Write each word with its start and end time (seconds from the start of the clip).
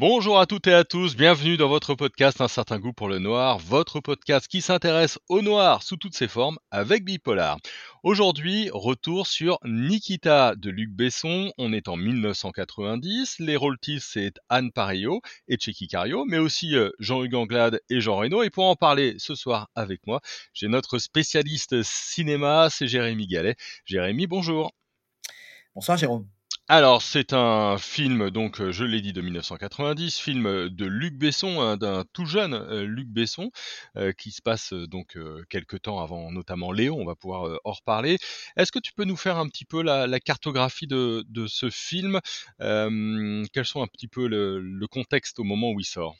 Bonjour 0.00 0.38
à 0.38 0.46
toutes 0.46 0.68
et 0.68 0.74
à 0.74 0.84
tous, 0.84 1.16
bienvenue 1.16 1.56
dans 1.56 1.68
votre 1.68 1.96
podcast 1.96 2.40
Un 2.40 2.46
certain 2.46 2.78
goût 2.78 2.92
pour 2.92 3.08
le 3.08 3.18
noir, 3.18 3.58
votre 3.58 3.98
podcast 3.98 4.46
qui 4.46 4.62
s'intéresse 4.62 5.18
au 5.28 5.42
noir 5.42 5.82
sous 5.82 5.96
toutes 5.96 6.14
ses 6.14 6.28
formes 6.28 6.56
avec 6.70 7.04
Bipolar. 7.04 7.58
Aujourd'hui, 8.04 8.70
retour 8.72 9.26
sur 9.26 9.58
Nikita 9.64 10.54
de 10.54 10.70
Luc 10.70 10.92
Besson, 10.92 11.52
on 11.58 11.72
est 11.72 11.88
en 11.88 11.96
1990, 11.96 13.40
les 13.40 13.56
rôles 13.56 13.76
c'est 13.98 14.34
Anne 14.48 14.70
Parillo 14.70 15.20
et 15.48 15.58
Checky 15.58 15.88
Cario, 15.88 16.24
mais 16.26 16.38
aussi 16.38 16.76
euh, 16.76 16.90
Jean-Hugues 17.00 17.34
Anglade 17.34 17.80
et 17.90 18.00
Jean 18.00 18.18
Reno. 18.18 18.44
Et 18.44 18.50
pour 18.50 18.66
en 18.66 18.76
parler 18.76 19.16
ce 19.18 19.34
soir 19.34 19.68
avec 19.74 20.06
moi, 20.06 20.20
j'ai 20.54 20.68
notre 20.68 21.00
spécialiste 21.00 21.82
cinéma, 21.82 22.68
c'est 22.70 22.86
Jérémy 22.86 23.26
Gallet. 23.26 23.56
Jérémy, 23.84 24.28
bonjour. 24.28 24.70
Bonsoir 25.74 25.98
Jérôme. 25.98 26.28
Alors, 26.70 27.00
c'est 27.00 27.32
un 27.32 27.78
film, 27.78 28.28
donc, 28.30 28.60
euh, 28.60 28.72
je 28.72 28.84
l'ai 28.84 29.00
dit, 29.00 29.14
de 29.14 29.22
1990, 29.22 30.18
film 30.18 30.68
de 30.68 30.84
Luc 30.84 31.14
Besson, 31.14 31.62
hein, 31.62 31.78
d'un 31.78 32.04
tout 32.12 32.26
jeune 32.26 32.52
euh, 32.52 32.84
Luc 32.84 33.08
Besson, 33.08 33.50
euh, 33.96 34.12
qui 34.12 34.30
se 34.32 34.42
passe 34.42 34.74
donc 34.74 35.16
quelques 35.48 35.80
temps 35.82 36.00
avant, 36.00 36.30
notamment 36.30 36.70
Léo. 36.72 36.94
On 37.00 37.06
va 37.06 37.14
pouvoir 37.16 37.58
en 37.64 37.72
reparler. 37.72 38.18
Est-ce 38.56 38.70
que 38.70 38.78
tu 38.80 38.92
peux 38.92 39.04
nous 39.04 39.16
faire 39.16 39.38
un 39.38 39.48
petit 39.48 39.64
peu 39.64 39.82
la, 39.82 40.20
cartographie 40.20 40.86
de, 40.86 41.24
ce 41.46 41.70
film? 41.70 42.20
Quels 42.58 43.64
sont 43.64 43.82
un 43.82 43.86
petit 43.86 44.08
peu 44.08 44.26
le 44.28 44.86
contexte 44.88 45.38
au 45.38 45.44
moment 45.44 45.70
où 45.70 45.80
il 45.80 45.86
sort? 45.86 46.16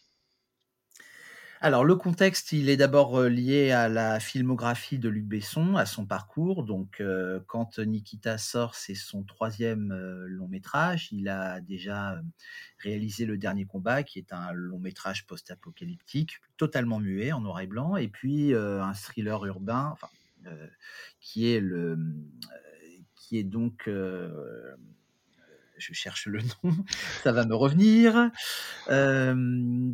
Alors, 1.61 1.85
le 1.85 1.97
contexte, 1.97 2.53
il 2.53 2.69
est 2.69 2.77
d'abord 2.77 3.23
lié 3.23 3.73
à 3.73 3.89
la 3.89 4.21
filmographie 4.21 4.99
de 4.99 5.09
Luc 5.09 5.25
Besson, 5.25 5.75
à 5.75 5.87
son 5.87 6.07
parcours. 6.07 6.63
Donc, 6.63 7.03
quand 7.49 7.79
Nikita 7.81 8.39
sort, 8.39 8.77
c'est 8.77 8.95
son 8.95 9.25
troisième 9.25 9.93
long 10.27 10.47
métrage. 10.47 11.09
Il 11.11 11.29
a 11.29 11.61
déjà 11.61 12.21
réalisé 12.79 13.27
Le 13.27 13.37
Dernier 13.37 13.65
Combat, 13.65 14.05
qui 14.05 14.21
est 14.21 14.33
un 14.33 14.53
long 14.53 14.79
métrage 14.79 15.27
post-apocalyptique, 15.27 16.41
totalement 16.57 17.01
muet, 17.01 17.33
en 17.33 17.41
noir 17.41 17.61
et 17.61 17.67
blanc, 17.67 17.97
et 17.97 18.07
puis 18.07 18.55
un 18.55 18.95
thriller 18.95 19.45
urbain, 19.45 19.97
qui 21.21 21.53
est 21.53 21.61
le, 21.61 21.99
qui 23.17 23.37
est 23.37 23.45
donc 23.45 23.91
je 25.79 25.93
cherche 25.93 26.27
le 26.27 26.41
nom, 26.65 26.77
ça 27.25 27.33
va 27.33 27.45
me 27.45 27.55
revenir, 27.55 28.31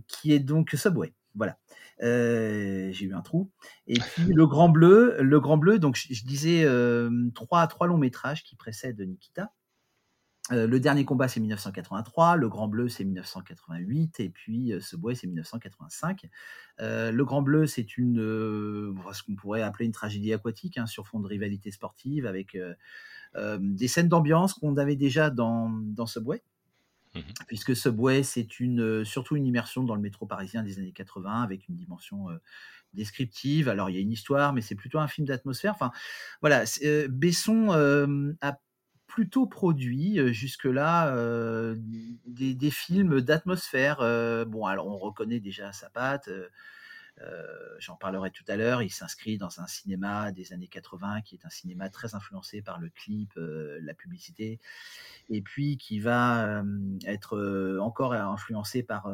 qui 0.09 0.33
est 0.33 0.41
donc 0.41 0.71
Subway. 0.75 1.15
Voilà. 1.35 1.59
Euh, 2.03 2.91
j'ai 2.93 3.07
eu 3.07 3.15
un 3.15 3.23
trou. 3.23 3.51
Et 3.87 3.99
puis 3.99 4.33
le 4.33 4.47
Grand 4.47 4.69
Bleu, 4.69 5.17
le 5.21 5.41
Grand 5.41 5.57
Bleu. 5.57 5.79
Donc 5.79 5.97
je, 5.97 6.25
disais 6.25 6.67
trois 7.35 7.67
trois 7.67 7.87
longs 7.87 7.99
métrages 7.99 8.45
qui 8.45 8.57
précèdent 8.57 9.01
Nikita. 9.01 9.53
Euh, 10.53 10.67
le 10.67 10.79
dernier 10.79 11.07
combat, 11.07 11.27
c'est 11.27 11.41
1983. 11.41 12.37
Le 12.37 12.49
Grand 12.49 12.69
Bleu, 12.69 12.89
c'est 12.89 13.05
1988. 13.05 14.21
Et 14.21 14.29
puis, 14.29 14.75
ce 14.79 14.95
bois, 14.97 15.15
c'est 15.15 15.27
1985. 15.27 16.27
le 16.79 17.23
Grand 17.23 17.43
Bleu, 17.43 17.67
c'est 17.67 17.97
une, 17.97 18.17
ce 18.19 19.23
qu'on 19.23 19.37
pourrait 19.37 19.63
appeler 19.63 19.87
une 19.87 19.93
tragédie 19.93 20.33
aquatique 20.33 20.77
hein, 20.77 20.87
sur 20.87 21.07
fond 21.07 21.21
de 21.21 21.27
rivalité 21.27 21.71
sportive 21.71 22.27
avec 22.27 22.59
des 23.59 23.89
scènes 23.89 24.09
d'ambiance 24.09 24.55
qu'on 24.55 24.77
avait 24.77 24.97
déjà 24.97 25.31
dans, 25.31 25.71
dans 25.71 26.07
Subway. 26.07 26.43
Mmh 27.15 27.21
Puisque 27.47 27.77
Subway, 27.77 28.23
c'est 28.23 28.47
surtout 29.05 29.37
une 29.37 29.47
immersion 29.47 29.85
dans 29.85 29.95
le 29.95 30.01
métro 30.01 30.27
parisien 30.27 30.63
des 30.63 30.79
années 30.79 30.93
80 30.93 31.43
avec 31.43 31.69
une 31.69 31.77
dimension 31.77 32.27
descriptive. 32.93 33.69
Alors, 33.69 33.91
il 33.91 33.95
y 33.95 33.99
a 33.99 34.01
une 34.01 34.13
histoire, 34.13 34.53
mais 34.53 34.61
c'est 34.61 34.75
plutôt 34.75 34.99
un 34.99 35.09
film 35.09 35.27
d'atmosphère. 35.27 35.73
Enfin, 35.73 35.93
voilà, 36.41 36.65
Besson 37.09 37.71
a 38.41 38.59
plutôt 39.07 39.47
produit 39.47 40.19
jusque-là 40.33 41.15
des, 42.27 42.71
films 42.71 43.21
d'atmosphère. 43.21 43.99
bon, 44.49 44.67
alors 44.67 44.89
on 44.89 44.97
reconnaît 44.97 45.41
déjà 45.41 45.73
sa 45.73 45.91
patte. 45.91 46.29
J'en 47.79 47.97
parlerai 47.97 48.31
tout 48.31 48.45
à 48.49 48.57
l'heure. 48.57 48.83
Il 48.83 48.91
s'inscrit 48.91 49.39
dans 49.39 49.61
un 49.61 49.67
cinéma 49.67 50.33
des 50.33 50.53
années 50.53 50.69
80 50.69 51.23
qui 51.23 51.37
est 51.37 51.45
un 51.45 51.51
cinéma 51.51 51.89
très 51.89 52.15
influencé 52.15 52.63
par 52.63 52.79
le 52.79 52.89
clip, 52.91 53.33
la 53.37 53.95
publicité, 53.95 54.61
et 55.29 55.43
puis 55.43 55.77
qui 55.77 56.01
va 56.01 56.63
être 57.07 57.79
encore 57.81 58.15
influencé 58.15 58.83
par, 58.83 59.11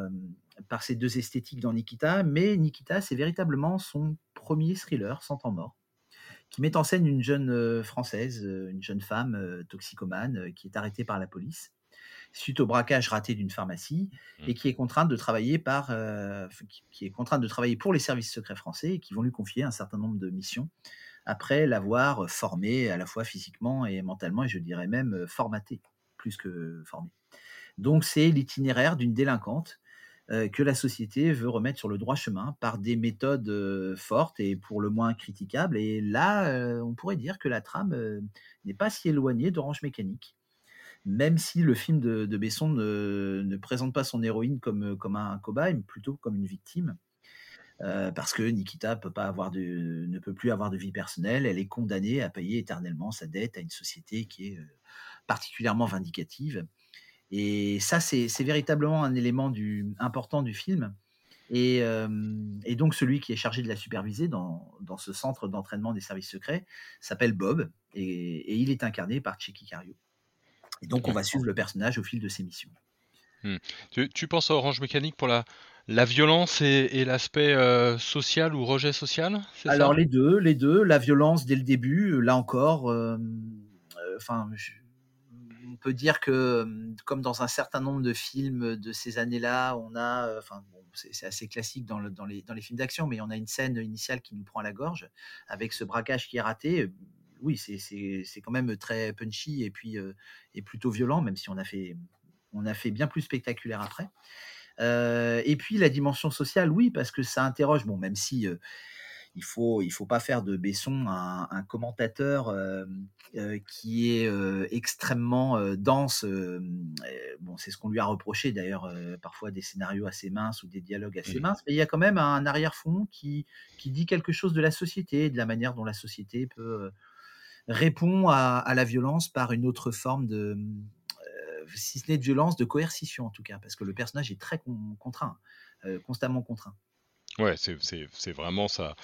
par 0.69 0.83
ces 0.83 0.97
deux 0.97 1.19
esthétiques 1.19 1.61
dans 1.61 1.73
Nikita. 1.73 2.23
Mais 2.23 2.57
Nikita, 2.57 3.01
c'est 3.01 3.17
véritablement 3.17 3.79
son 3.79 4.17
premier 4.35 4.75
thriller 4.75 5.23
sans 5.23 5.37
temps 5.37 5.53
mort 5.53 5.77
qui 6.51 6.63
met 6.63 6.77
en 6.77 6.83
scène 6.83 7.07
une 7.07 7.23
jeune 7.23 7.83
française, 7.85 8.43
une 8.43 8.83
jeune 8.83 9.01
femme 9.01 9.65
toxicomane 9.69 10.53
qui 10.55 10.67
est 10.67 10.77
arrêtée 10.77 11.05
par 11.05 11.21
la 11.21 11.29
police 11.29 11.73
suite 12.33 12.61
au 12.61 12.67
braquage 12.67 13.09
raté 13.09 13.35
d'une 13.35 13.51
pharmacie 13.51 14.09
et 14.47 14.53
mmh. 14.53 14.55
qui 14.55 14.69
est 14.69 14.75
contrainte 14.75 15.09
de 15.09 15.17
travailler 15.17 15.59
par, 15.59 15.89
euh, 15.91 16.49
qui 16.91 17.05
est 17.05 17.11
contrainte 17.11 17.41
de 17.41 17.49
travailler 17.49 17.77
pour 17.77 17.93
les 17.93 17.99
services 17.99 18.33
secrets 18.33 18.57
français 18.57 18.95
et 18.95 18.99
qui 19.01 19.15
vont 19.15 19.23
lui 19.23 19.33
confier 19.33 19.65
un 19.65 19.71
certain 19.71 19.99
nombre 19.99 20.19
de 20.19 20.31
missions 20.31 20.69
après 21.27 21.67
l'avoir 21.67 22.31
formée 22.31 22.91
à 22.91 22.97
la 22.97 23.07
fois 23.07 23.25
physiquement 23.25 23.85
et 23.85 24.01
mentalement 24.03 24.45
et 24.45 24.49
je 24.49 24.59
dirais 24.59 24.87
même 24.87 25.15
euh, 25.15 25.27
formatée 25.27 25.81
plus 26.17 26.37
que 26.37 26.83
formée. 26.87 27.11
Donc 27.79 28.05
c'est 28.05 28.31
l'itinéraire 28.31 28.97
d'une 28.97 29.15
délinquante 29.15 29.81
euh, 30.31 30.49
que 30.49 30.63
la 30.63 30.75
société 30.75 31.33
veut 31.33 31.49
remettre 31.49 31.79
sur 31.79 31.89
le 31.89 31.99
droit 31.99 32.15
chemin 32.15 32.57
par 32.61 32.79
des 32.79 32.95
méthodes 32.95 33.97
fortes 33.97 34.39
et 34.39 34.55
pour 34.55 34.81
le 34.81 34.91
moins 34.91 35.15
critiquables. 35.15 35.77
Et 35.77 36.01
là, 36.01 36.81
on 36.83 36.95
pourrait 36.95 37.17
dire 37.17 37.39
que 37.39 37.49
la 37.49 37.61
trame 37.61 38.21
n'est 38.65 38.75
pas 38.75 38.91
si 38.91 39.09
éloignée 39.09 39.51
d'Orange 39.51 39.83
Mécanique 39.83 40.37
même 41.05 41.39
si 41.39 41.63
le 41.63 41.75
film 41.75 42.01
de, 42.01 42.37
Besson 42.37 42.69
ne, 42.69 43.57
présente 43.57 43.95
pas 43.95 44.05
son 44.05 44.23
héroïne 44.23 44.61
comme, 44.61 45.17
un 45.17 45.39
cobaye, 45.39 45.75
mais 45.75 45.83
plutôt 45.83 46.17
comme 46.17 46.37
une 46.37 46.47
victime. 46.47 46.97
Euh, 47.83 48.13
parce 48.13 48.35
que 48.35 48.43
Nikita 48.43 48.95
ne 48.95 50.19
peut 50.19 50.35
plus 50.35 50.51
avoir 50.51 50.71
de 50.71 50.77
vie 50.77 50.93
personnelle, 50.93 51.47
elle 51.47 51.59
est 51.59 51.69
condamnée 51.69 52.21
à 52.21 52.29
payer 52.29 52.59
éternellement 52.59 53.11
sa 53.11 53.27
dette 53.27 53.57
à 53.57 53.61
une 53.61 53.71
société 53.71 54.27
qui 54.27 54.49
est 54.49 54.59
euh, 54.59 54.65
particulièrement 55.27 55.87
vindicative. 55.87 56.67
Et 57.31 57.81
ça, 57.81 58.01
c'est 58.01 58.45
véritablement 58.45 59.05
un 59.05 59.15
élément 59.15 59.53
important 59.99 60.43
du 60.43 60.53
film. 60.53 60.95
Et, 61.49 61.83
euh, 61.83 62.09
et, 62.65 62.77
donc, 62.77 62.95
celui 62.95 63.21
qui 63.21 63.33
est 63.33 63.37
chargé 63.37 63.63
de 63.63 63.69
la 63.69 63.77
superviser 63.77 64.29
dans, 64.29 64.77
ce 64.99 65.13
centre 65.13 65.49
d'entraînement 65.49 65.93
des 65.93 66.01
services 66.01 66.31
secrets 66.31 66.65
s'appelle 67.01 67.33
Bob, 67.33 67.71
et, 67.95 68.57
il 68.57 68.71
est 68.71 68.85
incarné 68.85 69.21
par 69.21 69.39
Checky 69.41 69.67
Cario. 69.67 69.95
Et 70.83 70.87
donc, 70.87 71.09
on 71.09 71.13
va 71.13 71.23
suivre 71.23 71.45
le 71.45 71.55
personnage 71.55 71.99
au 71.99 72.03
fil 72.03 72.21
de 72.21 72.29
ses 72.29 72.43
missions. 72.43 72.71
Hmm. 73.43 73.57
Tu, 73.91 74.29
penses 74.29 74.51
à 74.51 74.55
Orange 74.55 74.81
Mécanique 74.81 75.17
pour 75.17 75.29
la, 75.29 75.45
la 75.89 76.05
violence 76.05 76.61
et, 76.61 77.05
l'aspect 77.05 77.55
euh, 77.55 77.99
social 77.99 78.55
ou 78.55 78.65
rejet 78.65 78.93
social 78.93 79.41
Alors, 79.67 79.95
les 79.95 80.07
deux, 80.07 80.39
les 80.39 80.55
deux. 80.55 80.83
La 80.83 80.99
violence 80.99 81.47
dès 81.47 81.57
le 81.57 81.63
début, 81.63 82.13
euh, 82.13 82.21
là 82.21 82.37
encore, 82.37 82.91
euh, 82.91 83.17
enfin, 84.17 84.51
on 85.69 85.77
peut 85.77 85.95
dire 85.95 86.21
que, 86.21 86.67
comme 87.05 87.23
dans 87.23 87.43
un 87.43 87.49
certain 87.49 87.81
nombre 87.81 88.03
de 88.03 88.13
films 88.13 88.77
de 88.77 88.93
ces 88.93 89.19
années-là, 89.19 89.77
on 89.77 89.97
a, 89.97 90.39
enfin, 90.39 90.63
c'est 90.93 91.27
assez 91.27 91.49
classique 91.49 91.87
dans, 91.87 91.99
le, 91.99 92.11
dans, 92.11 92.27
les, 92.27 92.43
dans 92.43 92.55
les 92.55 92.61
films 92.61 92.79
d'action, 92.79 93.07
mais 93.07 93.21
on 93.21 93.31
a 93.31 93.37
une 93.37 93.47
scène 93.47 93.77
initiale 93.77 94.21
qui 94.21 94.35
nous 94.35 94.45
prend 94.45 94.61
à 94.61 94.63
la 94.63 94.73
gorge 94.73 95.09
avec 95.47 95.73
ce 95.73 95.85
braquage 95.85 96.29
qui 96.29 96.37
est 96.37 96.41
raté 96.43 96.91
oui, 97.43 97.57
c'est 97.57 98.41
quand 98.41 98.51
même 98.53 98.77
très 98.77 99.13
punchy 99.13 99.65
et 99.65 99.71
puis 99.71 99.97
et 100.55 100.63
plutôt 100.63 100.91
violent, 100.91 101.21
même 101.21 101.37
si 101.37 101.51
on 101.51 101.59
a 101.59 101.65
fait, 101.65 101.97
on 102.53 102.67
a 102.67 102.75
fait 102.75 102.91
bien 102.91 103.07
plus 103.07 103.23
spectaculaire 103.23 103.81
après. 103.81 104.09
et 104.79 105.57
puis 105.57 105.79
la 105.79 105.89
dimension 105.89 106.31
sociale, 106.31 106.71
oui, 106.71 106.91
parce 106.91 107.11
que 107.11 107.23
ça 107.23 107.45
interroge, 107.45 107.87
bon, 107.87 107.97
même 107.97 108.17
si 108.17 108.47
il 109.37 109.45
faut 109.45 109.81
il 109.83 109.91
faut 109.91 110.07
pas 110.07 110.21
faire 110.21 110.43
de 110.43 110.57
Besson 110.57 111.07
un, 111.09 111.63
commentateur 111.63 112.55
qui 113.69 114.11
est 114.11 114.31
extrêmement 114.73 115.61
dense. 115.77 116.25
bon, 117.41 117.57
c'est 117.57 117.71
ce 117.71 117.79
qu'on 117.79 117.89
lui 117.89 118.01
a 118.01 118.05
reproché 118.05 118.53
d'ailleurs, 118.53 118.93
parfois 119.23 119.51
des 119.51 119.63
scénarios 119.63 120.07
assez 120.07 120.31
minces 120.31 120.63
ou 120.63 120.69
des 120.69 120.81
dialogues 120.81 121.19
assez 121.19 121.41
minces. 121.41 121.61
Mais 121.67 121.73
il 121.73 121.77
y 121.77 121.83
a 121.83 121.87
quand 121.87 121.99
même 121.99 122.19
un 122.19 122.45
arrière-fond 122.47 123.07
qui 123.11 123.47
qui 123.79 123.91
dit 123.91 124.07
quelque 124.07 124.33
chose 124.33 124.53
de 124.53 124.61
la 124.61 124.71
société, 124.71 125.31
de 125.31 125.37
la 125.37 125.47
manière 125.47 125.75
dont 125.75 125.85
la 125.85 125.95
société 125.95 126.47
peut 126.47 126.91
répond 127.71 128.29
à, 128.29 128.73
la 128.75 128.85
violence 128.85 129.29
par 129.29 129.53
une 129.53 129.65
autre 129.65 129.93
forme 129.93 130.27
de, 130.27 130.57
euh, 130.57 131.67
si 131.75 132.01
ce 132.01 132.11
n'est 132.11 132.19
de 132.19 132.23
violence, 132.23 132.57
de 132.57 132.65
coercition 132.65 133.27
en 133.27 133.31
tout 133.31 133.43
cas, 133.43 133.59
parce 133.59 133.77
que 133.77 133.85
le 133.85 133.95
personnage 133.95 134.31
est 134.31 134.41
très 134.41 134.61
contraint, 134.99 135.39
euh, 135.85 135.99
constamment 136.01 136.43
contraint. 136.43 136.75
Ouais, 137.39 137.55
c'est 137.57 138.33
vraiment 138.33 138.67
ça 138.69 138.97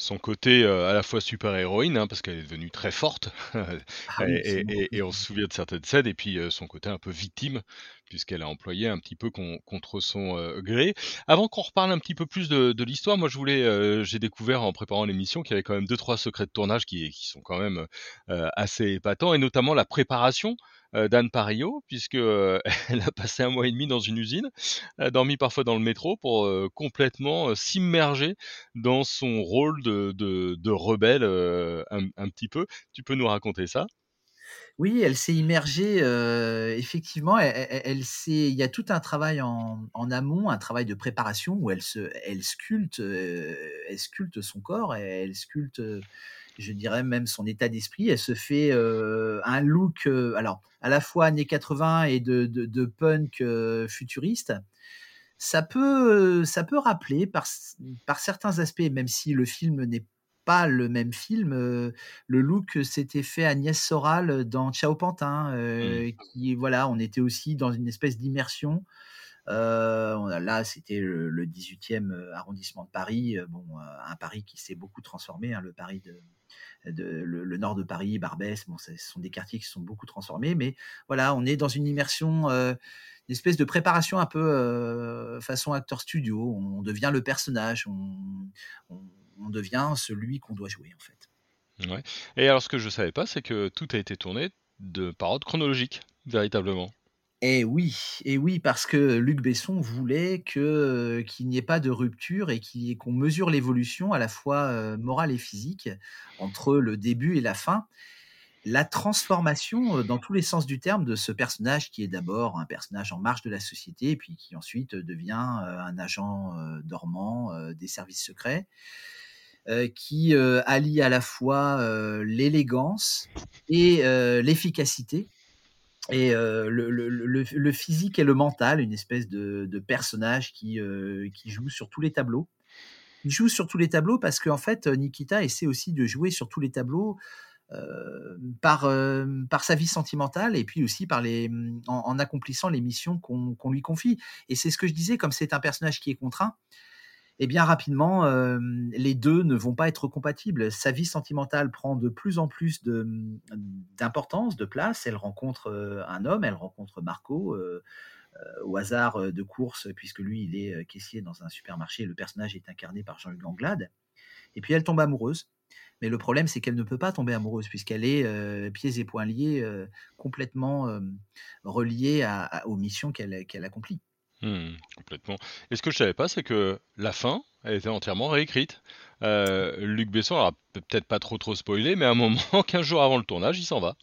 son 0.00 0.18
côté 0.18 0.64
à 0.64 0.92
la 0.92 1.02
fois 1.02 1.20
super-héroïne, 1.20 1.98
hein, 1.98 2.06
parce 2.06 2.22
qu'elle 2.22 2.38
est 2.38 2.42
devenue 2.42 2.70
très 2.70 2.90
forte, 2.90 3.30
ah 3.54 4.24
et, 4.26 5.02
on 5.02 5.12
se 5.12 5.26
souvient 5.26 5.46
de 5.46 5.52
certaines 5.52 5.84
scènes, 5.84 6.06
et 6.06 6.14
puis 6.14 6.38
son 6.50 6.66
côté 6.66 6.88
un 6.88 6.98
peu 6.98 7.10
victime, 7.10 7.60
puisqu'elle 8.08 8.42
a 8.42 8.48
employé 8.48 8.88
un 8.88 8.98
petit 8.98 9.14
peu 9.14 9.30
contre 9.30 10.00
son 10.00 10.58
gré. 10.60 10.94
Avant 11.26 11.48
qu'on 11.48 11.62
reparle 11.62 11.92
un 11.92 11.98
petit 11.98 12.14
peu 12.14 12.26
plus 12.26 12.48
de, 12.48 12.84
l'histoire, 12.84 13.18
moi 13.18 13.28
je 13.28 13.36
voulais, 13.36 14.04
j'ai 14.04 14.18
découvert 14.18 14.62
en 14.62 14.72
préparant 14.72 15.04
l'émission 15.04 15.42
qu'il 15.42 15.52
y 15.52 15.54
avait 15.54 15.62
quand 15.62 15.74
même 15.74 15.86
deux 15.86 15.98
trois 15.98 16.16
secrets 16.16 16.46
de 16.46 16.50
tournage 16.50 16.86
qui, 16.86 17.10
qui 17.10 17.28
sont 17.28 17.42
quand 17.42 17.58
même 17.58 17.86
assez 18.28 18.92
épatants, 18.92 19.34
et 19.34 19.38
notamment 19.38 19.74
la 19.74 19.84
préparation 19.84 20.56
d'Anne 20.94 21.30
Parillo, 21.30 21.82
puisque, 21.86 22.14
elle 22.88 23.02
a 23.06 23.12
passé 23.14 23.42
un 23.42 23.50
mois 23.50 23.66
et 23.68 23.72
demi 23.72 23.86
dans 23.86 24.00
une 24.00 24.18
usine, 24.18 24.50
a 24.98 25.10
dormi 25.10 25.36
parfois 25.36 25.64
dans 25.64 25.74
le 25.74 25.80
métro 25.80 26.16
pour, 26.16 26.48
complètement, 26.74 27.54
s'immerger 27.54 28.36
dans 28.74 29.04
son 29.04 29.42
rôle 29.42 29.82
de 29.82 30.12
de 30.16 30.70
rebelle, 30.70 31.24
un 31.24 32.28
petit 32.30 32.48
peu. 32.48 32.66
Tu 32.92 33.02
peux 33.02 33.14
nous 33.14 33.26
raconter 33.26 33.66
ça? 33.66 33.86
Oui, 34.78 35.02
elle 35.02 35.16
s'est 35.16 35.34
immergée, 35.34 35.98
effectivement, 36.78 37.38
elle 37.38 37.80
elle 37.84 38.02
il 38.26 38.54
y 38.54 38.62
a 38.62 38.68
tout 38.68 38.86
un 38.88 39.00
travail 39.00 39.40
en 39.42 39.88
en 39.94 40.10
amont, 40.10 40.48
un 40.48 40.56
travail 40.58 40.86
de 40.86 40.94
préparation 40.94 41.54
où 41.54 41.70
elle 41.70 41.82
se 41.82 42.10
elle 42.24 42.42
sculpte, 42.42 42.98
elle 43.00 43.98
sculpte 43.98 44.40
son 44.40 44.60
corps, 44.60 44.94
elle 44.94 45.34
sculpte, 45.34 45.82
je 46.58 46.72
dirais 46.72 47.02
même 47.02 47.26
son 47.26 47.46
état 47.46 47.68
d'esprit. 47.68 48.08
Elle 48.10 48.18
se 48.18 48.34
fait, 48.34 48.72
heu, 48.72 49.40
un 49.44 49.60
look, 49.60 50.06
heu, 50.06 50.34
alors 50.36 50.62
à 50.82 50.88
la 50.88 51.00
fois 51.00 51.26
années 51.26 51.46
80 51.46 52.04
et 52.04 52.20
de 52.20 52.46
de 52.46 52.66
de 52.66 52.84
punk, 52.86 53.40
heu, 53.42 53.86
futuriste. 53.88 54.52
Ça 55.38 55.62
peut, 55.62 56.44
ça 56.44 56.64
peut 56.64 56.78
rappeler 56.78 57.26
par 57.26 57.46
par 58.06 58.18
certains 58.20 58.58
aspects, 58.58 58.80
même 58.92 59.08
si 59.08 59.32
le 59.32 59.44
film 59.46 59.84
n'est 59.84 60.06
pas 60.44 60.66
le 60.66 60.88
même 60.88 61.12
film, 61.12 61.52
le 61.54 61.92
look 62.40 62.78
s'était 62.82 63.22
fait 63.22 63.44
Agnès 63.44 63.78
Soral 63.80 64.44
dans 64.44 64.72
Ciao 64.72 64.94
Pantin, 64.96 65.54
Mmh. 65.80 66.04
qui 66.32 66.54
voilà, 66.54 66.88
on 66.88 66.98
était 66.98 67.20
aussi 67.20 67.56
dans 67.56 67.72
une 67.72 67.88
espèce 67.88 68.18
d'immersion. 68.18 68.84
Là, 69.46 70.64
c'était 70.64 71.00
le 71.00 71.30
le 71.30 71.46
18e, 71.46 72.12
heu, 72.12 72.32
arrondissement 72.34 72.84
de 72.84 72.90
Paris, 72.90 73.36
bon, 73.48 73.66
un 73.78 74.16
Paris 74.16 74.44
qui 74.44 74.58
s'est 74.60 74.74
beaucoup 74.74 75.00
transformé, 75.02 75.54
hein, 75.54 75.60
le 75.60 75.72
Paris 75.72 76.00
de 76.00 76.20
le 76.84 77.56
nord 77.56 77.74
de 77.74 77.82
Paris, 77.82 78.18
Barbès, 78.18 78.66
bon, 78.66 78.78
ce 78.78 78.96
sont 78.96 79.20
des 79.20 79.30
quartiers 79.30 79.58
qui 79.58 79.66
sont 79.66 79.80
beaucoup 79.80 80.06
transformés, 80.06 80.54
mais 80.54 80.76
voilà, 81.08 81.34
on 81.34 81.44
est 81.46 81.56
dans 81.56 81.68
une 81.68 81.86
immersion, 81.86 82.50
heu, 82.50 82.76
une 83.28 83.32
espèce 83.32 83.56
de 83.56 83.64
préparation 83.64 84.18
un 84.18 84.26
peu, 84.26 84.40
heu, 84.42 85.40
façon 85.40 85.72
acteur 85.72 86.00
studio. 86.00 86.54
On 86.56 86.82
devient 86.82 87.10
le 87.12 87.22
personnage, 87.22 87.86
on 87.86 88.48
on 89.42 89.48
devient 89.50 89.94
celui 89.96 90.38
qu'on 90.38 90.54
doit 90.54 90.68
jouer, 90.68 90.90
en 90.94 91.00
fait. 91.02 91.28
Ouais 91.86 92.02
et 92.36 92.48
alors 92.48 92.62
ce 92.62 92.68
que 92.68 92.78
je 92.78 92.88
savais 92.88 93.12
pas, 93.12 93.26
c'est 93.26 93.42
que 93.42 93.68
tout 93.68 93.88
a 93.92 93.96
été 93.98 94.16
tourné 94.16 94.50
de 94.80 95.10
par 95.12 95.30
ordre 95.30 95.46
chronologique, 95.46 96.00
véritablement. 96.26 96.90
Et 97.42 97.64
oui 97.64 98.18
et 98.26 98.36
oui, 98.36 98.58
parce 98.58 98.84
que 98.84 99.16
Luc 99.16 99.40
Besson 99.40 99.80
voulait 99.80 100.42
que, 100.42 101.24
qu'il 101.26 101.48
n'y 101.48 101.56
ait 101.56 101.62
pas 101.62 101.80
de 101.80 101.88
rupture 101.88 102.50
et 102.50 102.60
qui 102.60 102.96
qu'on 102.98 103.12
mesure 103.12 103.48
l'évolution 103.48 104.12
à 104.12 104.18
la 104.18 104.28
fois, 104.28 104.96
morale 104.98 105.30
et 105.30 105.38
physique 105.38 105.88
entre 106.38 106.76
le 106.76 106.98
début 106.98 107.38
et 107.38 107.40
la 107.40 107.54
fin. 107.54 107.86
La 108.66 108.84
transformation, 108.84 110.02
dans 110.02 110.18
tous 110.18 110.34
les 110.34 110.42
sens 110.42 110.66
du 110.66 110.80
terme 110.80 111.06
de 111.06 111.16
ce 111.16 111.32
personnage 111.32 111.90
qui 111.90 112.02
est 112.02 112.08
d'abord 112.08 112.58
un 112.58 112.66
personnage 112.66 113.10
en 113.10 113.18
marge 113.18 113.40
de 113.40 113.48
la 113.48 113.60
société 113.60 114.16
puis 114.16 114.36
qui 114.36 114.54
ensuite 114.54 114.94
devient, 114.94 115.32
un 115.32 115.98
agent, 115.98 116.52
dormant, 116.84 117.54
des 117.72 117.88
services 117.88 118.22
secrets, 118.22 118.66
qui, 119.94 120.34
allie 120.34 121.00
à 121.00 121.08
la 121.08 121.22
fois, 121.22 122.22
l'élégance 122.22 123.30
et 123.70 124.02
l'efficacité 124.42 125.30
et 126.08 126.34
heu, 126.34 126.68
le 126.68 127.72
physique 127.72 128.18
et 128.18 128.24
le 128.24 128.34
mental, 128.34 128.80
une 128.80 128.92
espèce 128.92 129.28
de 129.28 129.78
personnage 129.78 130.52
qui, 130.52 130.80
heu, 130.80 131.30
qui 131.34 131.50
joue 131.50 131.68
sur 131.68 131.88
tous 131.88 132.00
les 132.00 132.12
tableaux. 132.12 132.48
Il 133.24 133.30
joue 133.30 133.48
sur 133.48 133.66
tous 133.66 133.78
les 133.78 133.88
tableaux 133.88 134.18
parce 134.18 134.40
qu'en 134.40 134.56
fait, 134.56 134.86
Nikita 134.86 135.44
essaie 135.44 135.66
aussi 135.66 135.92
de 135.92 136.06
jouer 136.06 136.30
sur 136.30 136.48
tous 136.48 136.60
les 136.60 136.70
tableaux, 136.70 137.18
heu, 137.72 138.40
par, 138.60 138.82
sa 139.62 139.74
vie 139.74 139.86
sentimentale 139.86 140.56
et 140.56 140.64
puis 140.64 140.82
aussi 140.82 141.06
par 141.06 141.20
les, 141.20 141.50
en 141.86 142.18
accomplissant 142.18 142.68
les 142.68 142.80
missions 142.80 143.18
qu'on 143.18 143.70
lui 143.70 143.82
confie 143.82 144.18
et 144.48 144.56
c'est 144.56 144.70
ce 144.70 144.78
que 144.78 144.86
je 144.86 144.94
disais, 144.94 145.18
comme 145.18 145.32
c'est 145.32 145.52
un 145.52 145.60
personnage 145.60 146.00
qui 146.00 146.10
est 146.10 146.16
contraint 146.16 146.54
et 147.40 147.48
bien 147.48 147.64
rapidement, 147.64 148.26
hem, 148.28 148.90
les 148.94 149.14
2 149.16 149.42
ne 149.42 149.56
vont 149.56 149.74
pas 149.74 149.88
être 149.88 150.08
compatibles. 150.08 150.70
Sa 150.72 150.92
vie 150.92 151.06
sentimentale 151.06 151.70
prend 151.72 151.96
de 151.96 152.08
plus 152.10 152.38
en 152.38 152.48
plus 152.48 152.82
d'importance, 153.98 154.56
de 154.56 154.66
place. 154.66 155.06
Elle 155.06 155.16
rencontre, 155.16 155.70
heu, 155.70 156.02
un 156.08 156.24
homme, 156.26 156.44
elle 156.44 156.54
rencontre 156.54 157.02
Marco, 157.02 157.54
heu, 157.56 157.82
au 158.64 158.76
hasard, 158.76 159.32
de 159.32 159.42
course 159.42 159.88
puisque 159.96 160.20
lui, 160.20 160.44
il 160.44 160.56
est, 160.56 160.84
caissier 160.86 161.22
dans 161.22 161.42
un 161.42 161.48
supermarché. 161.48 162.06
Le 162.06 162.14
personnage 162.14 162.56
est 162.56 162.68
incarné 162.68 163.02
par 163.04 163.18
Jean-Luc 163.18 163.44
Anglade 163.46 163.90
et 164.56 164.60
puis 164.62 164.74
elle 164.74 164.84
tombe 164.84 165.00
amoureuse. 165.00 165.48
Mais 166.02 166.08
le 166.10 166.18
problème, 166.18 166.48
c'est 166.48 166.60
qu'elle 166.60 166.76
ne 166.76 166.82
peut 166.84 166.98
pas 166.98 167.12
tomber 167.12 167.34
amoureuse 167.34 167.68
puisqu'elle 167.68 168.04
est, 168.04 168.70
pieds 168.72 168.98
et 169.00 169.04
poings 169.04 169.26
liés, 169.26 169.66
complètement, 170.18 170.88
reliée 171.64 172.28
aux 172.66 172.76
missions 172.76 173.12
qu'elle 173.12 173.64
accomplit. 173.64 174.00
Mmh, 174.42 174.76
complètement 174.96 175.36
et 175.70 175.76
ce 175.76 175.82
que 175.82 175.90
je 175.90 175.96
savais 175.98 176.14
pas, 176.14 176.26
c'est 176.28 176.42
que 176.42 176.80
la 176.96 177.12
fin 177.12 177.42
a 177.62 177.72
été 177.74 177.88
entièrement 177.90 178.28
réécrite. 178.28 178.82
Heu, 179.22 179.76
Luc 179.84 180.08
Besson 180.10 180.36
alors 180.36 180.52
peut 180.72 180.80
peut-être 180.80 181.04
pas 181.06 181.18
trop, 181.18 181.36
trop 181.38 181.54
spoiler, 181.54 181.94
mais 181.96 182.06
à 182.06 182.10
un 182.10 182.14
moment, 182.14 182.40
15 182.66 182.86
jours 182.86 183.02
avant 183.02 183.18
le 183.18 183.24
tournage, 183.24 183.58
il 183.58 183.64
s'en 183.66 183.80
va. 183.80 183.96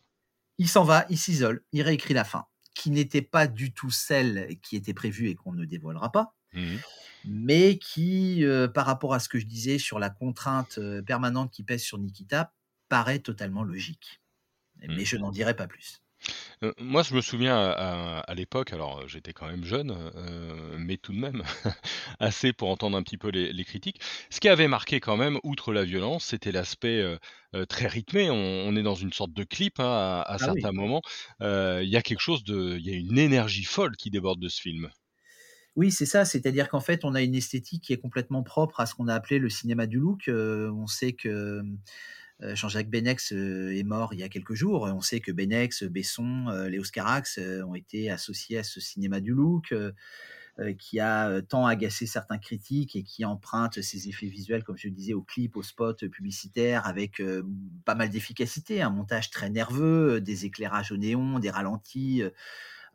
Il 0.57 0.67
s'en 0.69 0.83
va, 0.83 1.05
il 1.09 1.17
s'isole, 1.17 1.63
il 1.71 1.81
réécrit 1.81 2.13
la 2.13 2.23
fin, 2.23 2.45
qui 2.75 2.89
n'était 2.91 3.21
pas 3.21 3.47
du 3.47 3.73
tout 3.73 3.91
celle 3.91 4.57
qui 4.61 4.75
était 4.75 4.93
prévue 4.93 5.29
et 5.29 5.35
qu'on 5.35 5.53
ne 5.53 5.65
dévoilera 5.65 6.11
pas, 6.11 6.35
Mmh 6.53 6.73
mh. 6.75 6.83
mais 7.23 7.79
qui, 7.79 8.43
heu, 8.43 8.71
par 8.71 8.85
rapport 8.87 9.13
à 9.15 9.19
ce 9.19 9.29
que 9.29 9.39
je 9.39 9.45
disais 9.47 9.79
sur 9.79 9.99
la 9.99 10.09
contrainte, 10.11 10.77
heu, 10.79 11.03
permanente 11.03 11.51
qui 11.53 11.63
pèse 11.63 11.83
sur 11.83 11.99
Nikita, 11.99 12.53
paraît 12.89 13.19
totalement 13.19 13.63
logique. 13.63 14.21
Mais 14.77 15.05
Mmh. 15.05 15.05
je 15.05 15.17
n'en 15.17 15.31
dirai 15.31 15.55
pas 15.55 15.67
plus. 15.67 16.03
Heu, 16.63 16.73
moi, 16.79 17.03
je 17.03 17.13
me 17.13 17.21
souviens 17.21 17.55
à 17.55 17.71
à 18.17 18.19
à 18.21 18.33
l'époque, 18.33 18.73
alors, 18.73 19.01
heu, 19.01 19.07
j'étais 19.07 19.33
quand 19.33 19.47
même 19.47 19.63
jeune, 19.63 19.95
mais 20.79 20.97
tout 20.97 21.13
de 21.13 21.17
même 21.19 21.43
assez 22.19 22.51
pour 22.53 22.69
entendre 22.69 22.97
un 22.97 23.03
petit 23.03 23.17
peu 23.17 23.29
les 23.29 23.53
les 23.53 23.63
critiques. 23.65 24.01
Ce 24.31 24.39
qui 24.39 24.49
avait 24.49 24.67
marqué 24.67 24.99
quand 24.99 25.17
même, 25.17 25.39
outre 25.43 25.71
la 25.73 25.83
violence, 25.85 26.25
c'était 26.25 26.51
l'aspect, 26.51 27.03
très 27.69 27.87
rythmé. 27.87 28.29
On 28.31 28.35
on 28.67 28.75
est 28.75 28.83
dans 28.83 28.95
une 28.95 29.13
sorte 29.13 29.33
de 29.33 29.43
clip, 29.43 29.79
hein, 29.79 29.85
à 29.85 30.21
à 30.33 30.37
Ah 30.39 30.47
oui. 30.49 30.63
certains 30.63 30.71
moments. 30.71 31.01
Il 31.41 31.87
y 31.89 31.95
a 31.97 32.01
quelque 32.01 32.19
chose 32.21 32.43
de 32.43 32.77
il 32.79 32.85
y 32.85 32.91
a 32.91 32.97
une 32.97 33.17
énergie 33.19 33.63
folle 33.65 33.95
qui 33.95 34.09
déborde 34.09 34.39
de 34.39 34.49
ce 34.49 34.61
film. 34.61 34.89
Oui, 35.75 35.91
c'est 35.91 36.05
ça, 36.07 36.25
c'est-à-dire 36.25 36.69
qu'en 36.69 36.79
fait, 36.79 37.05
on 37.05 37.13
a 37.13 37.21
une 37.21 37.35
esthétique 37.35 37.83
qui 37.83 37.93
est 37.93 37.99
complètement 37.99 38.41
propre 38.41 38.79
à 38.79 38.85
ce 38.87 38.95
qu'on 38.95 39.07
a 39.07 39.13
appelé 39.13 39.37
le 39.37 39.49
cinéma 39.49 39.85
du 39.85 39.99
look. 39.99 40.23
On 40.27 40.87
sait 40.87 41.13
que, 41.13 41.61
Jean-Jacques 42.41 42.89
Benex, 42.89 43.31
heu, 43.33 43.75
est 43.75 43.83
mort 43.83 44.13
il 44.13 44.19
y 44.19 44.23
a 44.23 44.29
quelques 44.29 44.53
jours. 44.53 44.83
On 44.83 45.01
sait 45.01 45.19
que 45.19 45.31
Benex, 45.31 45.83
Besson, 45.83 46.47
heu, 46.49 46.67
Léos 46.67 46.91
Carax, 46.91 47.39
ont 47.65 47.75
été 47.75 48.11
associés 48.11 48.59
à 48.59 48.63
ce 48.63 48.79
cinéma 48.79 49.19
du 49.19 49.33
look, 49.33 49.73
qui 50.79 50.99
a, 50.99 51.41
tant 51.43 51.67
agacé 51.67 52.07
certains 52.07 52.39
critiques 52.39 52.95
et 52.95 53.03
qui 53.03 53.25
emprunte 53.25 53.81
ses 53.81 54.09
effets 54.09 54.25
visuels, 54.25 54.63
comme 54.63 54.77
je 54.77 54.87
le 54.87 54.93
disais, 54.93 55.13
aux 55.13 55.21
clips, 55.21 55.55
aux 55.55 55.63
spots 55.63 56.07
publicitaires 56.11 56.87
avec, 56.87 57.21
pas 57.85 57.93
mal 57.93 58.09
d'efficacité, 58.09 58.81
un 58.81 58.89
montage 58.89 59.29
très 59.29 59.51
nerveux, 59.51 60.19
des 60.19 60.45
éclairages 60.45 60.91
au 60.91 60.97
néon, 60.97 61.37
des 61.37 61.51
ralentis, 61.51 62.23